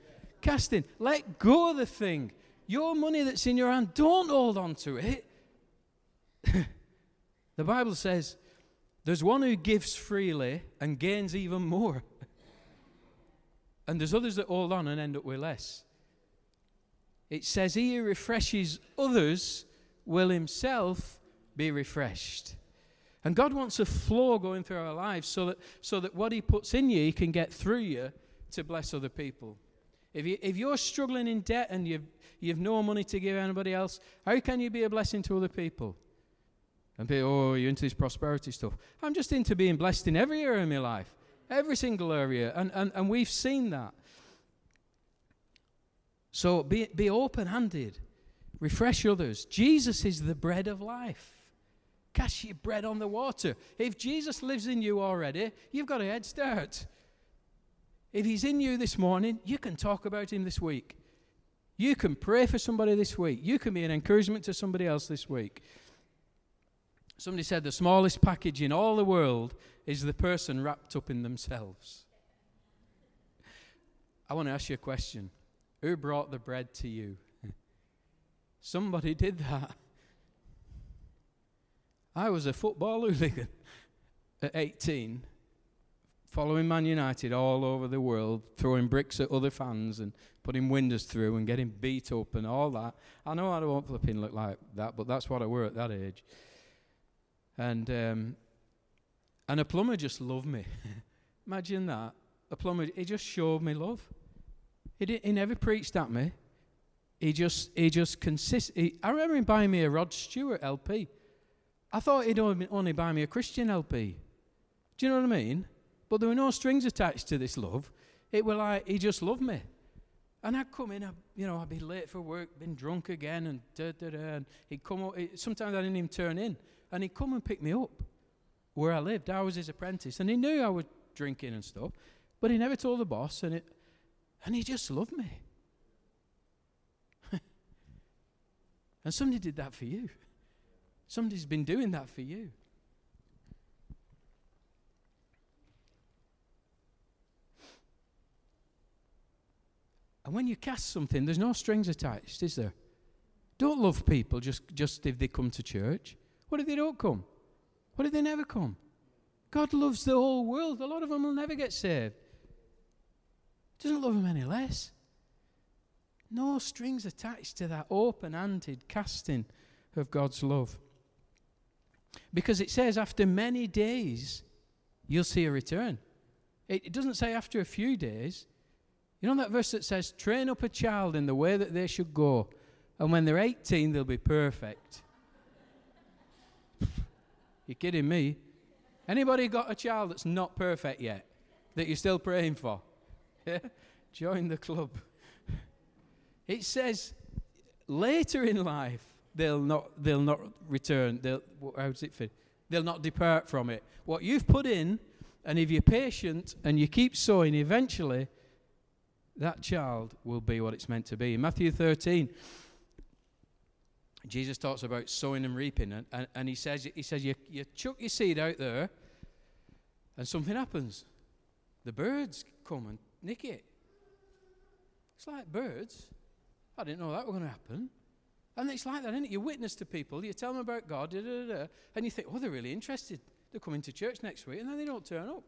Casting. 0.42 0.84
Let 0.98 1.38
go 1.38 1.70
of 1.70 1.78
the 1.78 1.86
thing. 1.86 2.30
Your 2.66 2.94
money 2.94 3.22
that's 3.22 3.46
in 3.46 3.56
your 3.56 3.72
hand, 3.72 3.94
don't 3.94 4.28
hold 4.28 4.58
on 4.58 4.74
to 4.74 4.98
it. 4.98 5.24
the 7.56 7.64
Bible 7.64 7.94
says 7.94 8.36
there's 9.02 9.24
one 9.24 9.40
who 9.40 9.56
gives 9.56 9.96
freely 9.96 10.62
and 10.78 10.98
gains 10.98 11.34
even 11.34 11.62
more. 11.62 12.02
and 13.88 13.98
there's 13.98 14.12
others 14.12 14.36
that 14.36 14.48
hold 14.48 14.70
on 14.70 14.86
and 14.86 15.00
end 15.00 15.16
up 15.16 15.24
with 15.24 15.40
less. 15.40 15.84
It 17.30 17.46
says, 17.46 17.72
He 17.72 17.96
who 17.96 18.02
refreshes 18.02 18.78
others 18.98 19.64
will 20.04 20.28
himself 20.28 21.18
be 21.56 21.70
refreshed. 21.70 22.56
And 23.24 23.34
God 23.34 23.54
wants 23.54 23.80
a 23.80 23.86
flow 23.86 24.38
going 24.38 24.62
through 24.64 24.78
our 24.78 24.92
lives 24.92 25.26
so 25.26 25.46
that, 25.46 25.58
so 25.80 25.98
that 26.00 26.14
what 26.14 26.30
He 26.30 26.42
puts 26.42 26.74
in 26.74 26.90
you, 26.90 26.98
He 26.98 27.12
can 27.12 27.32
get 27.32 27.52
through 27.52 27.78
you 27.78 28.12
to 28.52 28.62
bless 28.62 28.92
other 28.92 29.08
people. 29.08 29.56
If, 30.12 30.26
you, 30.26 30.38
if 30.42 30.56
you're 30.56 30.76
struggling 30.76 31.26
in 31.26 31.40
debt 31.40 31.68
and 31.70 31.88
you've, 31.88 32.06
you've 32.38 32.60
no 32.60 32.82
money 32.82 33.02
to 33.04 33.18
give 33.18 33.36
anybody 33.36 33.74
else, 33.74 33.98
how 34.26 34.38
can 34.40 34.60
you 34.60 34.70
be 34.70 34.84
a 34.84 34.90
blessing 34.90 35.22
to 35.22 35.36
other 35.36 35.48
people? 35.48 35.96
And 36.98 37.08
people, 37.08 37.28
oh, 37.28 37.54
you're 37.54 37.70
into 37.70 37.82
this 37.82 37.94
prosperity 37.94 38.52
stuff. 38.52 38.74
I'm 39.02 39.14
just 39.14 39.32
into 39.32 39.56
being 39.56 39.76
blessed 39.76 40.06
in 40.06 40.16
every 40.16 40.42
area 40.42 40.62
of 40.62 40.68
my 40.68 40.78
life, 40.78 41.12
every 41.50 41.76
single 41.76 42.12
area. 42.12 42.52
And, 42.54 42.70
and, 42.74 42.92
and 42.94 43.08
we've 43.08 43.28
seen 43.28 43.70
that. 43.70 43.92
So 46.30 46.62
be, 46.62 46.88
be 46.94 47.10
open 47.10 47.48
handed, 47.48 47.98
refresh 48.60 49.04
others. 49.06 49.44
Jesus 49.46 50.04
is 50.04 50.22
the 50.22 50.34
bread 50.34 50.68
of 50.68 50.80
life. 50.80 51.33
Cast 52.14 52.44
your 52.44 52.54
bread 52.54 52.84
on 52.84 53.00
the 53.00 53.08
water. 53.08 53.56
If 53.76 53.98
Jesus 53.98 54.42
lives 54.42 54.68
in 54.68 54.80
you 54.80 55.00
already, 55.00 55.50
you've 55.72 55.86
got 55.86 56.00
a 56.00 56.04
head 56.04 56.24
start. 56.24 56.86
If 58.12 58.24
he's 58.24 58.44
in 58.44 58.60
you 58.60 58.78
this 58.78 58.96
morning, 58.96 59.40
you 59.44 59.58
can 59.58 59.74
talk 59.74 60.06
about 60.06 60.32
him 60.32 60.44
this 60.44 60.60
week. 60.60 60.96
You 61.76 61.96
can 61.96 62.14
pray 62.14 62.46
for 62.46 62.56
somebody 62.56 62.94
this 62.94 63.18
week. 63.18 63.40
You 63.42 63.58
can 63.58 63.74
be 63.74 63.82
an 63.82 63.90
encouragement 63.90 64.44
to 64.44 64.54
somebody 64.54 64.86
else 64.86 65.08
this 65.08 65.28
week. 65.28 65.62
Somebody 67.18 67.42
said 67.42 67.64
the 67.64 67.72
smallest 67.72 68.20
package 68.20 68.62
in 68.62 68.70
all 68.70 68.94
the 68.94 69.04
world 69.04 69.54
is 69.84 70.02
the 70.02 70.14
person 70.14 70.62
wrapped 70.62 70.94
up 70.94 71.10
in 71.10 71.22
themselves. 71.22 72.04
I 74.30 74.34
want 74.34 74.46
to 74.46 74.52
ask 74.52 74.68
you 74.68 74.74
a 74.74 74.78
question. 74.78 75.30
Who 75.82 75.96
brought 75.96 76.30
the 76.30 76.38
bread 76.38 76.72
to 76.74 76.88
you? 76.88 77.16
Somebody 78.60 79.14
did 79.14 79.38
that. 79.38 79.74
I 82.16 82.30
was 82.30 82.46
a 82.46 82.52
football 82.52 83.00
hooligan 83.08 83.48
at 84.42 84.52
18, 84.54 85.24
following 86.30 86.68
Man 86.68 86.86
United 86.86 87.32
all 87.32 87.64
over 87.64 87.88
the 87.88 88.00
world, 88.00 88.42
throwing 88.56 88.86
bricks 88.86 89.20
at 89.20 89.30
other 89.30 89.50
fans 89.50 90.00
and 90.00 90.12
putting 90.42 90.68
windows 90.68 91.04
through 91.04 91.36
and 91.36 91.46
getting 91.46 91.68
beat 91.68 92.12
up 92.12 92.34
and 92.34 92.46
all 92.46 92.70
that. 92.70 92.94
I 93.26 93.34
know 93.34 93.50
I 93.52 93.60
don't 93.60 93.86
flipping 93.86 94.20
look 94.20 94.32
like 94.32 94.58
that, 94.76 94.96
but 94.96 95.06
that's 95.08 95.28
what 95.28 95.42
I 95.42 95.46
were 95.46 95.64
at 95.64 95.74
that 95.74 95.90
age. 95.90 96.22
And 97.56 97.88
um, 97.90 98.36
and 99.48 99.60
a 99.60 99.64
plumber 99.64 99.96
just 99.96 100.20
loved 100.20 100.46
me. 100.46 100.64
Imagine 101.46 101.86
that. 101.86 102.12
a 102.50 102.56
plumber, 102.56 102.86
he 102.94 103.04
just 103.04 103.24
showed 103.24 103.62
me 103.62 103.74
love. 103.74 104.00
He, 104.98 105.06
did, 105.06 105.24
he 105.24 105.32
never 105.32 105.54
preached 105.54 105.96
at 105.96 106.10
me. 106.10 106.32
He 107.20 107.32
just, 107.32 107.70
he 107.76 107.90
just 107.90 108.20
consist. 108.20 108.72
He, 108.74 108.98
I 109.02 109.10
remember 109.10 109.36
him 109.36 109.44
buying 109.44 109.70
me 109.70 109.82
a 109.82 109.90
Rod 109.90 110.12
Stewart 110.12 110.60
LP. 110.62 111.08
I 111.94 112.00
thought 112.00 112.24
he'd 112.24 112.40
only, 112.40 112.92
buy 112.92 113.12
me 113.12 113.22
a 113.22 113.26
Christian 113.28 113.70
LP. 113.70 114.16
Do 114.98 115.06
you 115.06 115.10
know 115.10 115.20
what 115.20 115.32
I 115.32 115.38
mean? 115.38 115.64
But 116.08 116.18
there 116.18 116.28
were 116.28 116.34
no 116.34 116.50
strings 116.50 116.84
attached 116.84 117.28
to 117.28 117.38
this 117.38 117.56
love. 117.56 117.88
It 118.32 118.44
was 118.44 118.56
like 118.56 118.88
he 118.88 118.98
just 118.98 119.22
loved 119.22 119.40
me. 119.40 119.62
And 120.42 120.56
I'd 120.56 120.72
come 120.72 120.90
in, 120.90 121.04
I'd, 121.04 121.14
you 121.36 121.46
know, 121.46 121.58
I'd 121.58 121.68
be 121.68 121.78
late 121.78 122.10
for 122.10 122.20
work, 122.20 122.58
been 122.58 122.74
drunk 122.74 123.10
again, 123.10 123.46
and 123.46 123.60
da 123.76 123.92
da 123.92 124.10
da. 124.10 124.18
And 124.18 124.46
he'd 124.68 124.82
come 124.82 125.04
up, 125.04 125.14
sometimes 125.36 125.72
I 125.72 125.82
didn't 125.82 125.94
even 125.94 126.08
turn 126.08 126.36
in. 126.36 126.56
And 126.90 127.04
he'd 127.04 127.14
come 127.14 127.32
and 127.32 127.44
pick 127.44 127.62
me 127.62 127.72
up 127.72 127.92
where 128.74 128.92
I 128.92 128.98
lived. 128.98 129.30
I 129.30 129.40
was 129.42 129.54
his 129.54 129.68
apprentice. 129.68 130.18
And 130.18 130.28
he 130.28 130.36
knew 130.36 130.62
I 130.62 130.68
was 130.70 130.86
drinking 131.14 131.54
and 131.54 131.64
stuff. 131.64 131.92
But 132.40 132.50
he 132.50 132.58
never 132.58 132.74
told 132.74 132.98
the 132.98 133.04
boss. 133.04 133.44
And, 133.44 133.54
it, 133.54 133.64
and 134.44 134.52
he 134.52 134.64
just 134.64 134.90
loved 134.90 135.16
me. 135.16 135.30
and 139.04 139.14
somebody 139.14 139.38
did 139.38 139.54
that 139.54 139.72
for 139.72 139.84
you. 139.84 140.08
Somebody's 141.06 141.46
been 141.46 141.64
doing 141.64 141.90
that 141.92 142.08
for 142.08 142.22
you. 142.22 142.50
And 150.24 150.34
when 150.34 150.46
you 150.46 150.56
cast 150.56 150.90
something, 150.90 151.24
there's 151.24 151.38
no 151.38 151.52
strings 151.52 151.88
attached, 151.88 152.42
is 152.42 152.56
there? 152.56 152.72
Don't 153.58 153.78
love 153.78 154.06
people 154.06 154.40
just, 154.40 154.62
just 154.74 155.04
if 155.06 155.18
they 155.18 155.28
come 155.28 155.50
to 155.50 155.62
church. 155.62 156.16
What 156.48 156.60
if 156.60 156.66
they 156.66 156.76
don't 156.76 156.98
come? 156.98 157.24
What 157.94 158.06
if 158.06 158.12
they 158.12 158.22
never 158.22 158.44
come? 158.44 158.76
God 159.50 159.72
loves 159.72 160.04
the 160.04 160.12
whole 160.12 160.46
world. 160.46 160.80
A 160.80 160.86
lot 160.86 161.02
of 161.02 161.10
them 161.10 161.22
will 161.22 161.34
never 161.34 161.54
get 161.54 161.72
saved. 161.72 162.14
Doesn't 163.80 164.00
love 164.00 164.14
them 164.14 164.26
any 164.26 164.44
less. 164.44 164.90
No 166.30 166.58
strings 166.58 167.06
attached 167.06 167.58
to 167.58 167.68
that 167.68 167.86
open 167.90 168.32
handed 168.32 168.88
casting 168.88 169.44
of 169.94 170.10
God's 170.10 170.42
love. 170.42 170.76
Because 172.32 172.60
it 172.60 172.70
says, 172.70 172.98
after 172.98 173.26
many 173.26 173.66
days, 173.66 174.42
you'll 175.06 175.24
see 175.24 175.44
a 175.44 175.50
return. 175.50 175.98
It, 176.68 176.92
doesn't 176.92 177.14
say 177.14 177.34
after 177.34 177.60
a 177.60 177.64
few 177.64 177.96
days, 177.96 178.46
you 179.20 179.28
know 179.28 179.36
that 179.42 179.50
verse 179.50 179.70
that 179.72 179.84
says, 179.84 180.12
train 180.12 180.48
up 180.48 180.62
a 180.62 180.68
child 180.68 181.14
in 181.16 181.26
the 181.26 181.34
way 181.34 181.56
that 181.56 181.74
they 181.74 181.86
should 181.86 182.12
go, 182.14 182.48
and 182.98 183.12
when 183.12 183.24
they're 183.24 183.38
18, 183.38 183.92
they'll 183.92 184.04
be 184.04 184.16
perfect. 184.16 185.02
You're 187.66 187.74
kidding 187.74 188.08
me? 188.08 188.36
Anybody 189.06 189.48
got 189.48 189.70
a 189.70 189.74
child 189.74 190.10
that's 190.10 190.24
not 190.24 190.56
perfect 190.56 191.00
yet 191.00 191.26
that 191.74 191.86
you're 191.86 191.96
still 191.96 192.18
praying 192.18 192.56
for? 192.56 192.80
Yeah? 193.46 193.58
Join 194.12 194.48
the 194.48 194.56
club. 194.56 194.90
It 196.48 196.64
says 196.64 197.12
later 197.86 198.44
in 198.44 198.64
life 198.64 199.04
they'll 199.34 199.60
not 199.60 199.90
they'll 200.02 200.20
not 200.20 200.40
return. 200.68 201.18
They'll 201.22 201.42
how 201.76 201.88
does 201.88 202.02
it 202.02 202.12
fit? 202.12 202.32
They'll 202.70 202.82
not 202.82 203.02
depart 203.02 203.48
from 203.48 203.70
it. 203.70 203.82
What 204.04 204.22
you've 204.22 204.46
put 204.46 204.66
in, 204.66 204.98
and 205.44 205.58
if 205.58 205.70
you're 205.70 205.82
patient 205.82 206.54
and 206.64 206.78
you 206.78 206.88
keep 206.88 207.16
sowing, 207.16 207.54
eventually 207.54 208.28
that 209.36 209.60
child 209.62 210.14
will 210.24 210.40
be 210.40 210.60
what 210.60 210.74
it's 210.74 210.88
meant 210.88 211.06
to 211.06 211.16
be. 211.16 211.34
In 211.34 211.40
Matthew 211.40 211.70
13, 211.70 212.30
Jesus 214.26 214.56
talks 214.56 214.82
about 214.82 215.10
sowing 215.10 215.44
and 215.44 215.54
reaping, 215.54 215.92
and, 215.92 216.06
and, 216.12 216.26
and 216.34 216.48
he 216.48 216.54
says, 216.54 216.88
he 216.94 217.02
says 217.02 217.24
you, 217.24 217.34
you 217.50 217.64
chuck 217.74 217.96
your 217.98 218.08
seed 218.08 218.38
out 218.38 218.58
there, 218.58 218.88
and 220.16 220.26
something 220.26 220.54
happens. 220.54 221.04
The 221.84 221.92
birds 221.92 222.44
come 222.64 222.86
and 222.86 222.98
nick 223.22 223.44
it. 223.44 223.64
It's 225.16 225.26
like 225.26 225.50
birds. 225.50 226.06
I 226.78 226.84
didn't 226.84 227.00
know 227.00 227.12
that 227.12 227.26
was 227.26 227.36
going 227.36 227.42
to 227.42 227.48
happen. 227.48 227.90
And 228.56 228.70
it's 228.70 228.86
like 228.86 229.02
that, 229.02 229.12
isn't 229.12 229.24
it? 229.24 229.30
You 229.30 229.40
witness 229.40 229.74
to 229.76 229.86
people, 229.86 230.24
you 230.24 230.32
tell 230.32 230.52
them 230.52 230.60
about 230.60 230.86
God, 230.86 231.10
da, 231.10 231.20
da, 231.20 231.46
da, 231.46 231.66
and 231.96 232.04
you 232.04 232.10
think, 232.10 232.28
oh, 232.32 232.38
they're 232.38 232.50
really 232.50 232.72
interested. 232.72 233.20
They're 233.50 233.60
coming 233.60 233.82
to 233.82 233.92
church 233.92 234.18
next 234.22 234.46
week, 234.46 234.60
and 234.60 234.68
then 234.68 234.78
they 234.78 234.84
don't 234.84 235.04
turn 235.04 235.28
up. 235.28 235.42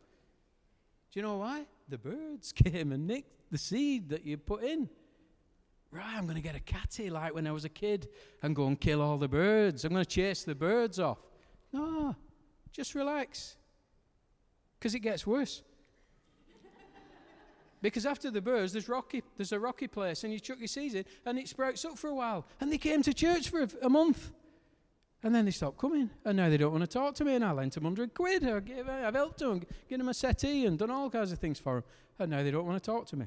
Do 1.13 1.21
you 1.21 1.23
know 1.23 1.39
why? 1.39 1.67
The 1.89 1.99
birds 1.99 2.53
came 2.65 2.93
and 2.93 3.07
nicked 3.07 3.51
the 3.51 3.59
seed 3.59 4.09
that 4.11 4.25
you 4.25 4.37
put 4.37 4.65
in. 4.65 4.89
Right, 5.93 6.15
I'm 6.17 6.25
going 6.25 6.37
to 6.37 6.43
get 6.43 6.57
a 6.57 6.61
catty 6.61 7.11
like 7.11 7.33
when 7.35 7.47
I 7.47 7.53
was 7.53 7.65
a 7.65 7.69
kid 7.69 8.09
and 8.43 8.57
go 8.57 8.67
and 8.67 8.79
kill 8.79 9.01
all 9.01 9.19
the 9.19 9.29
birds. 9.29 9.85
I'm 9.85 9.93
going 9.93 10.05
to 10.05 10.11
chase 10.11 10.43
the 10.43 10.55
birds 10.55 10.99
off. 10.99 11.19
No, 11.73 12.17
just 12.73 12.95
relax. 12.95 13.57
Because 14.79 14.95
it 14.95 15.01
gets 15.01 15.27
worse. 15.27 15.63
Because 17.87 18.07
after 18.07 18.31
the 18.31 18.41
birds, 18.41 18.73
there's 18.73 18.89
rocky, 18.89 19.23
there's 19.37 19.53
a 19.53 19.61
rocky 19.61 19.87
place, 19.87 20.25
and 20.25 20.33
you 20.33 20.41
chuck 20.41 20.59
your 20.59 20.69
seeds 20.69 20.95
in, 20.95 21.05
and 21.25 21.39
it 21.39 21.49
sprouts 21.49 21.85
up 21.85 21.97
for 21.97 22.09
a 22.09 22.15
while. 22.15 22.47
And 22.61 22.73
they 22.73 22.79
came 22.79 23.03
to 23.03 23.15
church 23.15 23.49
for 23.49 23.63
a, 23.63 23.69
a 23.83 23.89
month. 23.89 24.33
And 25.23 25.35
then 25.35 25.45
they 25.45 25.51
stopped 25.51 25.79
coming. 25.79 26.11
And 26.25 26.37
now 26.37 26.49
they 26.49 26.57
don't 26.57 26.73
want 26.73 26.83
to 26.83 26.89
talk 26.89 27.15
to 27.17 27.25
me. 27.25 27.35
And 27.35 27.45
I 27.45 27.53
lent 27.53 27.75
them 27.75 27.85
100 27.85 28.15
quid. 28.15 28.47
I 28.47 28.61
gave, 28.61 28.89
I've 28.89 29.15
helped 29.15 29.39
them, 29.39 29.61
given 29.89 29.99
them 29.99 30.09
a 30.09 30.15
settee 30.15 30.67
and 30.67 30.79
done 30.79 30.91
all 30.91 31.11
kinds 31.11 31.33
of 31.33 31.39
things 31.39 31.59
for 31.59 31.77
them. 31.77 31.85
And 32.19 32.31
now 32.31 32.43
they 32.43 32.51
don't 32.51 32.67
want 32.67 32.83
to 32.83 32.91
talk 32.91 33.07
to 33.07 33.17
me. 33.17 33.27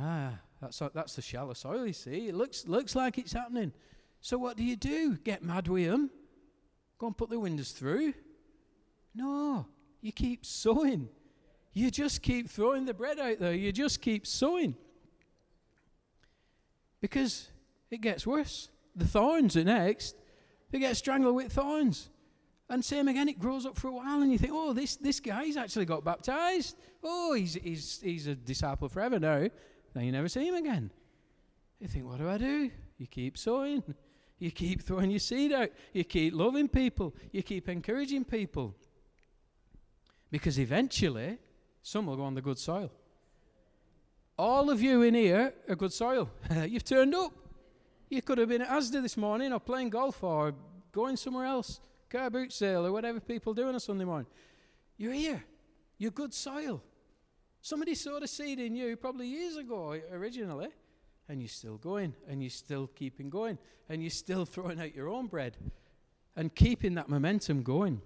Ah, 0.00 0.32
that's, 0.60 0.82
that's 0.94 1.14
the 1.14 1.22
shallow 1.22 1.52
soil, 1.52 1.86
you 1.86 1.92
see. 1.92 2.28
It 2.28 2.34
looks, 2.34 2.66
looks 2.66 2.96
like 2.96 3.18
it's 3.18 3.32
happening. 3.32 3.72
So 4.20 4.38
what 4.38 4.56
do 4.56 4.64
you 4.64 4.76
do? 4.76 5.16
Get 5.18 5.42
mad 5.42 5.68
with 5.68 5.88
them? 5.88 6.10
Go 6.98 7.08
and 7.08 7.16
put 7.16 7.30
the 7.30 7.38
windows 7.38 7.72
through? 7.72 8.14
No, 9.14 9.66
you 10.00 10.12
keep 10.12 10.44
sowing. 10.44 11.08
You 11.72 11.90
just 11.90 12.22
keep 12.22 12.48
throwing 12.48 12.84
the 12.84 12.94
bread 12.94 13.18
out 13.18 13.38
there. 13.38 13.54
You 13.54 13.72
just 13.72 14.00
keep 14.00 14.26
sowing. 14.26 14.74
Because 17.00 17.48
it 17.90 18.00
gets 18.00 18.26
worse. 18.26 18.68
The 18.96 19.06
thorns 19.06 19.56
are 19.56 19.64
next. 19.64 20.16
They 20.70 20.78
get 20.78 20.96
strangled 20.96 21.36
with 21.36 21.52
thorns. 21.52 22.10
And 22.68 22.84
same 22.84 23.08
again, 23.08 23.28
it 23.28 23.38
grows 23.38 23.66
up 23.66 23.76
for 23.76 23.88
a 23.88 23.92
while, 23.92 24.22
and 24.22 24.30
you 24.30 24.38
think, 24.38 24.52
oh, 24.54 24.72
this, 24.72 24.96
this 24.96 25.18
guy's 25.18 25.56
actually 25.56 25.86
got 25.86 26.04
baptized. 26.04 26.76
Oh, 27.02 27.34
he's, 27.34 27.54
he's, 27.54 28.00
he's 28.00 28.26
a 28.28 28.34
disciple 28.36 28.88
forever 28.88 29.18
now. 29.18 29.48
Then 29.92 30.04
you 30.04 30.12
never 30.12 30.28
see 30.28 30.46
him 30.46 30.54
again. 30.54 30.92
You 31.80 31.88
think, 31.88 32.04
what 32.04 32.18
do 32.18 32.28
I 32.28 32.38
do? 32.38 32.70
You 32.98 33.06
keep 33.08 33.36
sowing. 33.36 33.82
You 34.38 34.50
keep 34.52 34.82
throwing 34.82 35.10
your 35.10 35.18
seed 35.18 35.52
out. 35.52 35.70
You 35.92 36.04
keep 36.04 36.32
loving 36.32 36.68
people. 36.68 37.14
You 37.32 37.42
keep 37.42 37.68
encouraging 37.68 38.24
people. 38.24 38.76
Because 40.30 40.60
eventually, 40.60 41.38
some 41.82 42.06
will 42.06 42.16
go 42.16 42.24
on 42.24 42.34
the 42.34 42.42
good 42.42 42.58
soil. 42.58 42.90
All 44.38 44.70
of 44.70 44.80
you 44.80 45.02
in 45.02 45.14
here 45.14 45.52
are 45.68 45.76
good 45.76 45.92
soil. 45.92 46.30
You've 46.66 46.84
turned 46.84 47.14
up. 47.14 47.32
You 48.08 48.22
could 48.22 48.38
have 48.38 48.48
been 48.48 48.62
at 48.62 48.68
Asda 48.68 49.02
this 49.02 49.16
morning 49.16 49.52
or 49.52 49.60
playing 49.60 49.90
golf 49.90 50.24
or 50.24 50.54
going 50.92 51.16
somewhere 51.16 51.44
else, 51.44 51.80
car 52.08 52.30
boot 52.30 52.52
sale 52.52 52.86
or 52.86 52.92
whatever 52.92 53.20
people 53.20 53.54
do 53.54 53.68
on 53.68 53.74
a 53.74 53.80
Sunday 53.80 54.04
morning. 54.04 54.26
You're 54.96 55.12
here. 55.12 55.44
You're 55.98 56.10
good 56.10 56.34
soil. 56.34 56.82
Somebody 57.62 57.94
sowed 57.94 58.22
a 58.22 58.28
seed 58.28 58.58
in 58.58 58.74
you 58.74 58.96
probably 58.96 59.26
years 59.26 59.56
ago 59.56 59.98
originally, 60.12 60.68
and 61.28 61.40
you're 61.40 61.48
still 61.48 61.76
going, 61.76 62.14
and 62.26 62.42
you're 62.42 62.50
still 62.50 62.86
keeping 62.86 63.28
going, 63.28 63.58
and 63.88 64.02
you're 64.02 64.10
still 64.10 64.44
throwing 64.46 64.80
out 64.80 64.94
your 64.94 65.08
own 65.08 65.26
bread 65.26 65.56
and 66.36 66.54
keeping 66.54 66.94
that 66.94 67.08
momentum 67.08 67.62
going. 67.62 68.00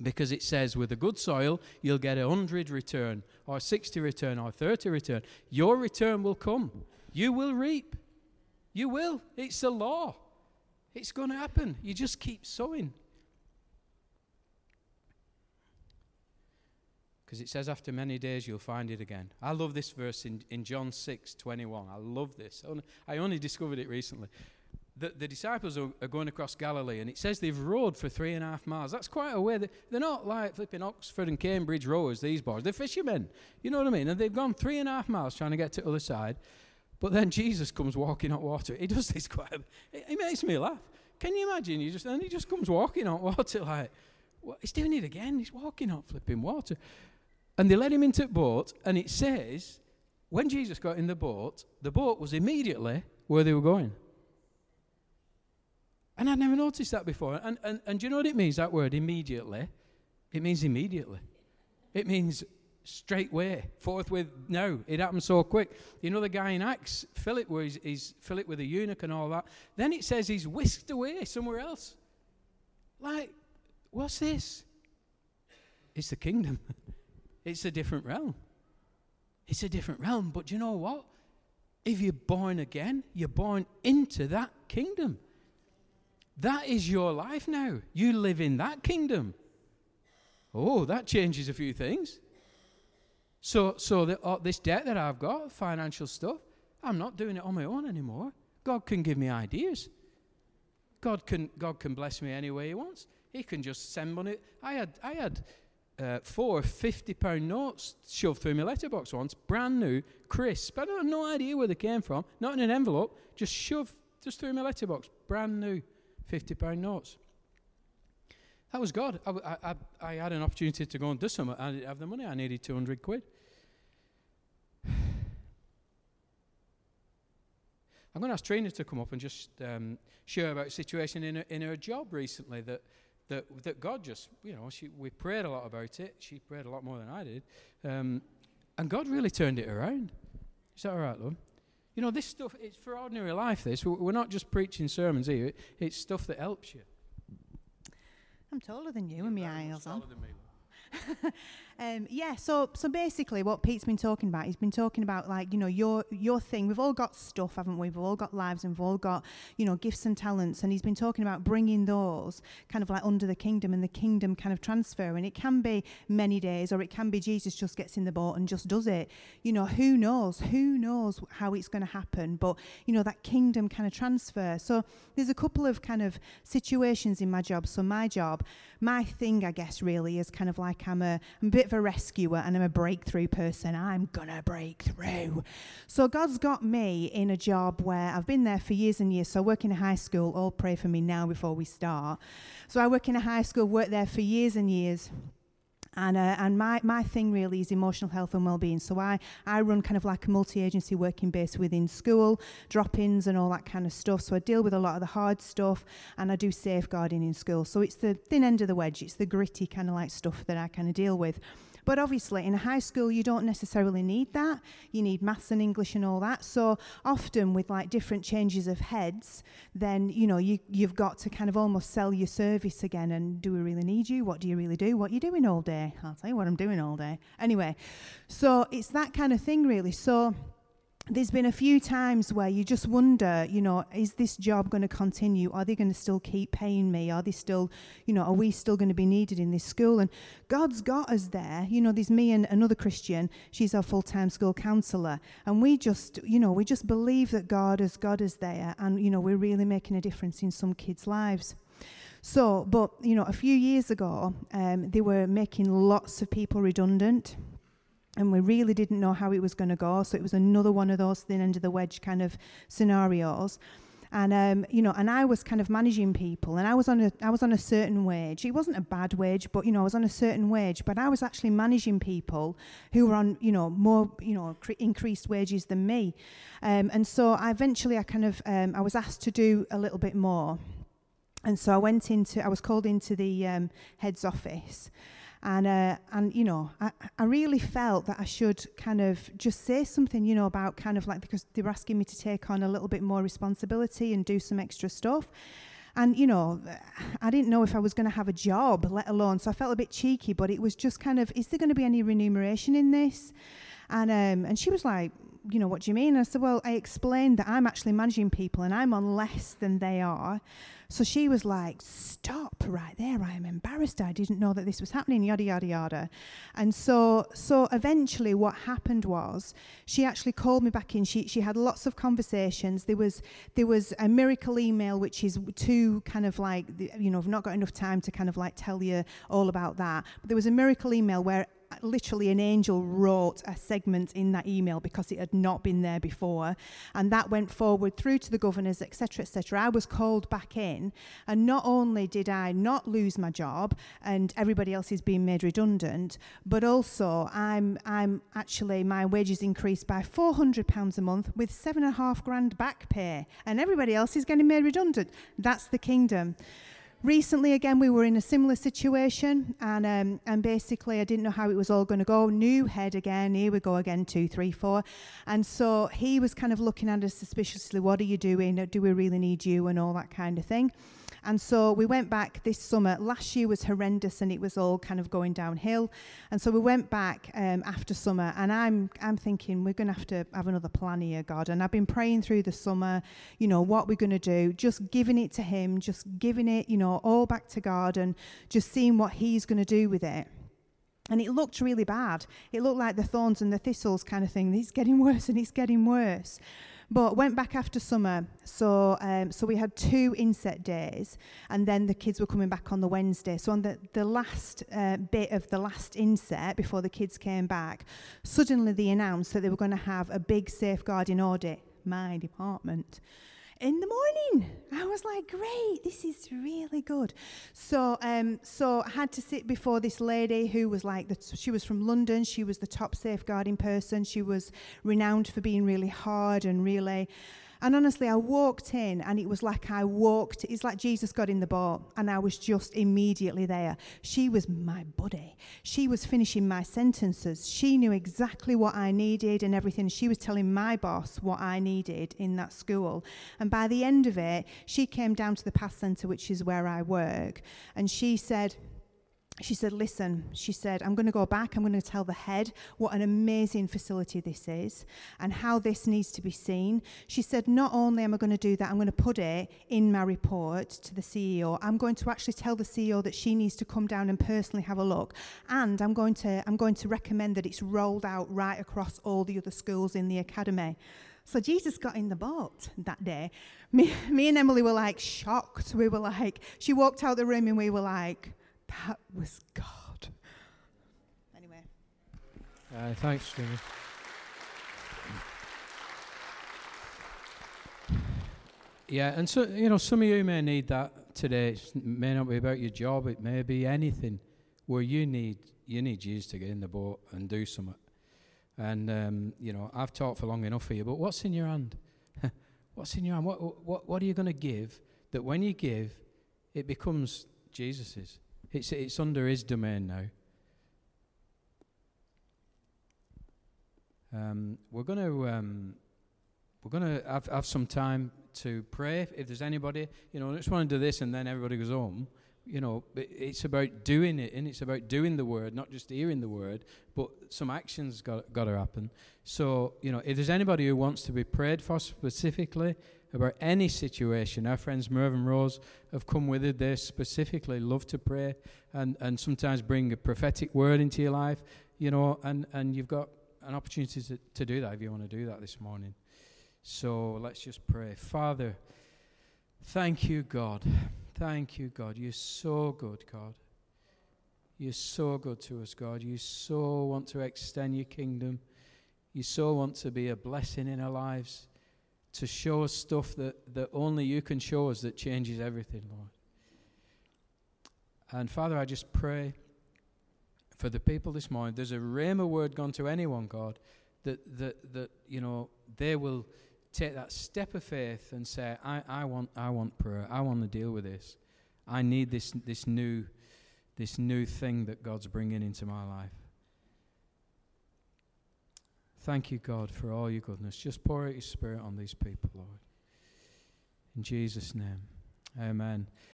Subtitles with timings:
[0.00, 4.38] Because it says, with a good soil, you'll get a hundred return, or 60 return,
[4.38, 5.22] or 30 return.
[5.50, 6.70] Your return will come.
[7.12, 7.94] You will reap.
[8.72, 9.20] You will.
[9.36, 10.16] It's the law.
[10.94, 11.76] It's going to happen.
[11.82, 12.92] You just keep sowing.
[17.24, 19.30] Because it says, after many days you'll find it again.
[19.40, 21.86] I love this verse in, in John 6 21.
[21.90, 22.62] I love this.
[23.08, 24.28] I only discovered it recently.
[24.98, 28.34] The, the disciples are, are, going across Galilee, and it says they've rowed for three
[28.34, 28.92] and a half miles.
[28.92, 29.56] That's quite a way.
[29.90, 32.62] They're not like flipping Oxford and Cambridge rowers, these boys.
[32.62, 33.28] They're fishermen.
[33.62, 34.08] You know what I mean?
[34.08, 36.36] And they've gone three and a half miles trying to get to the other side.
[37.00, 38.76] But then Jesus comes walking on water.
[38.76, 39.52] He does this quite.
[39.92, 40.78] It, it makes me laugh.
[41.18, 41.90] Can you imagine?
[41.90, 43.90] Just and he just comes walking on water like,
[44.40, 44.58] what?
[44.60, 45.38] he's doing it again.
[45.38, 46.76] He's walking on flipping water,
[47.56, 48.72] and they let him into the boat.
[48.84, 49.80] And it says,
[50.28, 53.92] when Jesus got in the boat, the boat was immediately where they were going.
[56.18, 57.40] And I'd never noticed that before.
[57.42, 59.68] And, and, and do you know what it means, that word, immediately?
[60.32, 61.20] It means immediately.
[61.94, 62.44] It means
[62.84, 64.28] straight way, forthwith.
[64.48, 65.70] No, it happened so quick.
[66.00, 69.12] You know the guy in Acts, Philip, where he's, he's Philip with a eunuch and
[69.12, 69.46] all that.
[69.76, 71.94] Then it says he's whisked away somewhere else.
[73.00, 73.30] Like,
[73.90, 74.64] what's this?
[75.94, 76.60] It's the kingdom.
[77.44, 78.34] it's a different realm.
[79.46, 80.30] It's a different realm.
[80.30, 81.04] But you know what?
[81.84, 85.18] If you're born again, you're born into that kingdom.
[86.38, 87.80] That is your life now.
[87.92, 89.34] You live in that kingdom.
[90.54, 92.18] Oh, that changes a few things.
[93.40, 96.38] So, so the, uh, this debt that I've got, financial stuff,
[96.82, 98.32] I'm not doing it on my own anymore.
[98.64, 99.88] God can give me ideas.
[101.00, 103.06] God can, God can bless me any way He wants.
[103.32, 104.36] He can just send money.
[104.62, 105.44] I had, I had
[106.00, 110.78] uh, four 50 pound notes shoved through my letterbox once, brand new, crisp.
[110.78, 113.92] I have no idea where they came from, not in an envelope, just shoved
[114.22, 115.82] just through my letterbox, brand new
[116.28, 117.18] 50 pound notes.
[118.72, 119.20] That was God.
[119.26, 121.54] I, I, I, had an opportunity to go and do something.
[121.58, 122.24] I didn't have the money.
[122.24, 123.22] I needed 200 quid.
[124.86, 124.94] I'm
[128.14, 131.36] going to ask Trina to come up and just um, share about a situation in
[131.36, 132.80] her, in her job recently that,
[133.28, 136.14] that, that God just, you know, she, we prayed a lot about it.
[136.20, 137.42] She prayed a lot more than I did.
[137.84, 138.22] Um,
[138.78, 140.12] and God really turned it around.
[140.74, 141.36] Is that all right, love?
[141.94, 143.84] You know, this stuff, it's for ordinary life, this.
[143.84, 146.80] We're not just preaching sermons here, it's stuff that helps you.
[148.52, 150.02] I'm taller than you and my eyes on.
[151.82, 155.52] um, yeah, so so basically, what Pete's been talking about, he's been talking about like
[155.52, 156.68] you know your your thing.
[156.68, 157.88] We've all got stuff, haven't we?
[157.88, 159.24] We've all got lives, and we've all got
[159.56, 160.62] you know gifts and talents.
[160.62, 163.88] And he's been talking about bringing those kind of like under the kingdom and the
[163.88, 165.16] kingdom kind of transfer.
[165.16, 168.12] And it can be many days, or it can be Jesus just gets in the
[168.12, 169.10] boat and just does it.
[169.42, 170.38] You know, who knows?
[170.38, 172.36] Who knows how it's going to happen?
[172.36, 174.56] But you know that kingdom kind of transfer.
[174.60, 174.84] So
[175.16, 177.66] there's a couple of kind of situations in my job.
[177.66, 178.44] So my job,
[178.80, 181.78] my thing, I guess, really is kind of like I'm a, I'm a bit of
[181.78, 183.74] a rescuer and I'm a breakthrough person.
[183.74, 185.42] I'm gonna break through.
[185.86, 189.28] So God's got me in a job where I've been there for years and years.
[189.28, 190.32] So I work in a high school.
[190.32, 192.18] All pray for me now before we start.
[192.68, 195.10] So I work in a high school, worked there for years and years.
[195.94, 198.78] And, uh, and my, my thing really is emotional health and well-being.
[198.78, 203.36] So I, I run kind of like a multi-agency working base within school, drop-ins and
[203.36, 204.22] all that kind of stuff.
[204.22, 205.84] So I deal with a lot of the hard stuff
[206.16, 207.66] and I do safeguarding in school.
[207.66, 209.02] So it's the thin end of the wedge.
[209.02, 211.40] It's the gritty kind of like stuff that I kind of deal with.
[211.84, 214.60] But obviously, in high school, you don't necessarily need that.
[214.90, 216.44] You need maths and English and all that.
[216.44, 219.42] So often, with like different changes of heads,
[219.74, 223.12] then you know you you've got to kind of almost sell your service again.
[223.12, 224.24] And do we really need you?
[224.24, 224.96] What do you really do?
[224.96, 225.94] What are you doing all day?
[226.04, 227.18] I'll tell you what I'm doing all day.
[227.40, 227.76] Anyway,
[228.28, 229.92] so it's that kind of thing, really.
[229.92, 230.34] So
[231.08, 234.82] there's been a few times where you just wonder, you know, is this job going
[234.82, 235.50] to continue?
[235.50, 237.10] Are they going to still keep paying me?
[237.10, 237.70] Are they still,
[238.06, 239.98] you know, are we still going to be needed in this school?
[239.98, 240.08] And
[240.48, 241.66] God's got us there.
[241.68, 243.30] You know, there's me and another Christian.
[243.50, 245.18] She's our full time school counselor.
[245.44, 248.74] And we just, you know, we just believe that God has got us there.
[248.78, 251.56] And, you know, we're really making a difference in some kids' lives.
[252.20, 256.62] So, but, you know, a few years ago, um, they were making lots of people
[256.62, 257.36] redundant
[258.16, 260.02] and we really didn't know how it was going to go.
[260.02, 262.36] So it was another one of those thin end of the wedge kind of
[262.68, 263.58] scenarios.
[264.14, 267.00] And um, you know, and I was kind of managing people, and I was on
[267.00, 268.44] a I was on a certain wage.
[268.44, 270.84] It wasn't a bad wage, but you know, I was on a certain wage.
[270.84, 272.58] But I was actually managing people
[272.92, 276.14] who were on you know more you know cre- increased wages than me,
[276.62, 279.78] um, and so I eventually I kind of um, I was asked to do a
[279.78, 280.58] little bit more,
[281.42, 284.90] and so I went into I was called into the um, head's office.
[285.44, 289.64] And, uh, and you know, I, I really felt that I should kind of just
[289.64, 292.48] say something, you know, about kind of like, because they were asking me to take
[292.48, 295.30] on a little bit more responsibility and do some extra stuff.
[295.96, 296.60] And, you know,
[297.20, 299.52] I didn't know if I was going to have a job, let alone, so I
[299.52, 301.84] felt a bit cheeky, but it was just kind of, is there going to be
[301.84, 303.32] any remuneration in this?
[303.90, 305.12] And, um, and she was like,
[305.50, 306.16] you know, what do you mean?
[306.16, 309.78] I said, well, I explained that I'm actually managing people and I'm on less than
[309.78, 310.40] they are.
[310.88, 313.22] So she was like, stop right there.
[313.22, 314.02] I am embarrassed.
[314.02, 316.10] I didn't know that this was happening, yada, yada, yada.
[316.54, 319.54] And so, so eventually what happened was
[319.86, 321.04] she actually called me back in.
[321.04, 322.84] She, she had lots of conversations.
[322.84, 323.22] There was,
[323.54, 327.42] there was a miracle email, which is too kind of like, you know, I've not
[327.42, 330.04] got enough time to kind of like tell you all about that.
[330.20, 331.46] But there was a miracle email where
[331.82, 336.00] literally an angel wrote a segment in that email because it had not been there
[336.00, 336.56] before.
[336.94, 340.92] And that went forward through to the governors etc etc i was called back in
[341.26, 345.42] and not only did i not lose my job and everybody else is being made
[345.42, 351.50] redundant but also i'm i'm actually my wages increased by 400 pounds a month with
[351.50, 355.10] seven and a half grand back pay and everybody else is getting made redundant.
[355.38, 356.36] That's the kingdom
[357.02, 361.30] recently, again, we were in a similar situation, and um, and basically, I didn't know
[361.30, 362.28] how it was all going to go.
[362.28, 363.34] New head again.
[363.34, 364.04] Here we go again.
[364.04, 364.84] Two, three, four,
[365.26, 367.80] and so he was kind of looking at us suspiciously.
[367.80, 368.56] What are you doing?
[368.56, 369.66] Do we really need you?
[369.66, 370.72] And all that kind of thing.
[371.24, 372.96] And so we went back this summer.
[372.98, 375.90] Last year was horrendous and it was all kind of going downhill.
[376.30, 379.94] And so we went back um, after summer and I'm, I'm thinking we're going to
[379.94, 381.48] have to have another plan here, God.
[381.48, 383.02] And I've been praying through the summer,
[383.38, 386.68] you know, what we're going to do, just giving it to Him, just giving it,
[386.68, 388.14] you know, all back to God and
[388.48, 390.26] just seeing what He's going to do with it.
[391.10, 392.26] And it looked really bad.
[392.52, 394.54] It looked like the thorns and the thistles kind of thing.
[394.54, 396.38] It's getting worse and it's getting worse.
[396.92, 401.16] But went back after summer, so um, so we had two inset days,
[401.48, 403.38] and then the kids were coming back on the Wednesday.
[403.38, 407.46] So on the the last uh, bit of the last inset before the kids came
[407.46, 407.86] back,
[408.24, 411.60] suddenly they announced that they were going to have a big safeguarding audit.
[411.86, 413.00] My department
[413.62, 414.50] in the morning.
[414.72, 417.14] I was like, great, this is really good.
[417.52, 421.36] So, um, so I had to sit before this lady who was like, the t-
[421.36, 422.24] she was from London.
[422.24, 424.02] She was the top safeguarding person.
[424.02, 424.50] She was
[424.82, 427.08] renowned for being really hard and really
[427.62, 431.30] and honestly, I walked in and it was like I walked, it's like Jesus got
[431.30, 433.76] in the boat and I was just immediately there.
[434.02, 435.36] She was my buddy.
[435.62, 437.48] She was finishing my sentences.
[437.48, 439.88] She knew exactly what I needed and everything.
[439.88, 443.04] She was telling my boss what I needed in that school.
[443.38, 446.42] And by the end of it, she came down to the PASS Centre, which is
[446.42, 447.42] where I work,
[447.76, 448.56] and she said,
[449.42, 451.56] she said, Listen, she said, I'm going to go back.
[451.56, 454.84] I'm going to tell the head what an amazing facility this is
[455.20, 456.82] and how this needs to be seen.
[457.06, 459.50] She said, Not only am I going to do that, I'm going to put it
[459.68, 461.58] in my report to the CEO.
[461.60, 464.62] I'm going to actually tell the CEO that she needs to come down and personally
[464.62, 465.14] have a look.
[465.48, 469.24] And I'm going to, I'm going to recommend that it's rolled out right across all
[469.24, 470.76] the other schools in the academy.
[471.24, 473.30] So Jesus got in the boat that day.
[473.72, 475.74] Me, me and Emily were like shocked.
[475.74, 478.32] We were like, she walked out the room and we were like,
[478.86, 480.08] that was God.
[481.36, 481.62] Anyway.
[482.76, 483.48] Uh, thanks, Jimmy.
[488.88, 491.50] Yeah, and so you know, some of you may need that today.
[491.50, 494.20] It may not be about your job; it may be anything
[494.66, 497.74] where you need you need Jesus to get in the boat and do something.
[498.58, 501.46] And um, you know, I've talked for long enough for you, but what's in your
[501.46, 501.76] hand?
[502.74, 503.24] what's in your hand?
[503.24, 504.78] What what what are you going to give
[505.12, 505.94] that when you give,
[506.52, 508.18] it becomes Jesus's?
[508.52, 510.04] It's, it's under his domain now.
[514.14, 515.74] Um, we're going to um,
[516.62, 519.08] we're going to have, have some time to pray.
[519.16, 521.70] If there's anybody, you know, I just want to do this and then everybody goes
[521.70, 522.06] home.
[522.44, 526.20] You know, it's about doing it, and it's about doing the word, not just hearing
[526.20, 526.64] the word,
[526.96, 528.90] but some actions got got to happen.
[529.22, 532.74] So, you know, if there's anybody who wants to be prayed for specifically,
[533.14, 534.46] about any situation.
[534.46, 535.60] Our friends Merv and Rose
[535.92, 536.58] have come with it.
[536.58, 538.34] They specifically love to pray
[538.72, 541.42] and, and sometimes bring a prophetic word into your life,
[541.78, 543.08] you know, and, and you've got
[543.42, 545.94] an opportunity to, to do that if you want to do that this morning.
[546.62, 547.94] So let's just pray.
[547.96, 548.56] Father,
[549.64, 550.62] thank you, God.
[551.14, 551.98] Thank you, God.
[551.98, 553.34] You're so good, God.
[554.58, 556.02] You're so good to us, God.
[556.02, 558.38] You so want to extend your kingdom.
[559.12, 561.48] You so want to be a blessing in our lives
[562.14, 566.08] to show us stuff that, that only you can show us that changes everything, Lord.
[568.10, 569.34] And Father, I just pray
[570.58, 571.54] for the people this morning.
[571.54, 573.58] There's a rhema word gone to anyone, God,
[574.04, 575.48] that, that, that you know,
[575.78, 576.26] they will
[576.72, 580.06] take that step of faith and say, I, I, want, I want prayer.
[580.10, 581.16] I want to deal with this.
[581.66, 583.04] I need this, this, new,
[583.76, 586.12] this new thing that God's bringing into my life.
[589.02, 590.56] Thank you, God, for all your goodness.
[590.56, 592.58] Just pour out your spirit on these people, Lord.
[593.96, 594.80] In Jesus' name,
[595.40, 595.88] amen.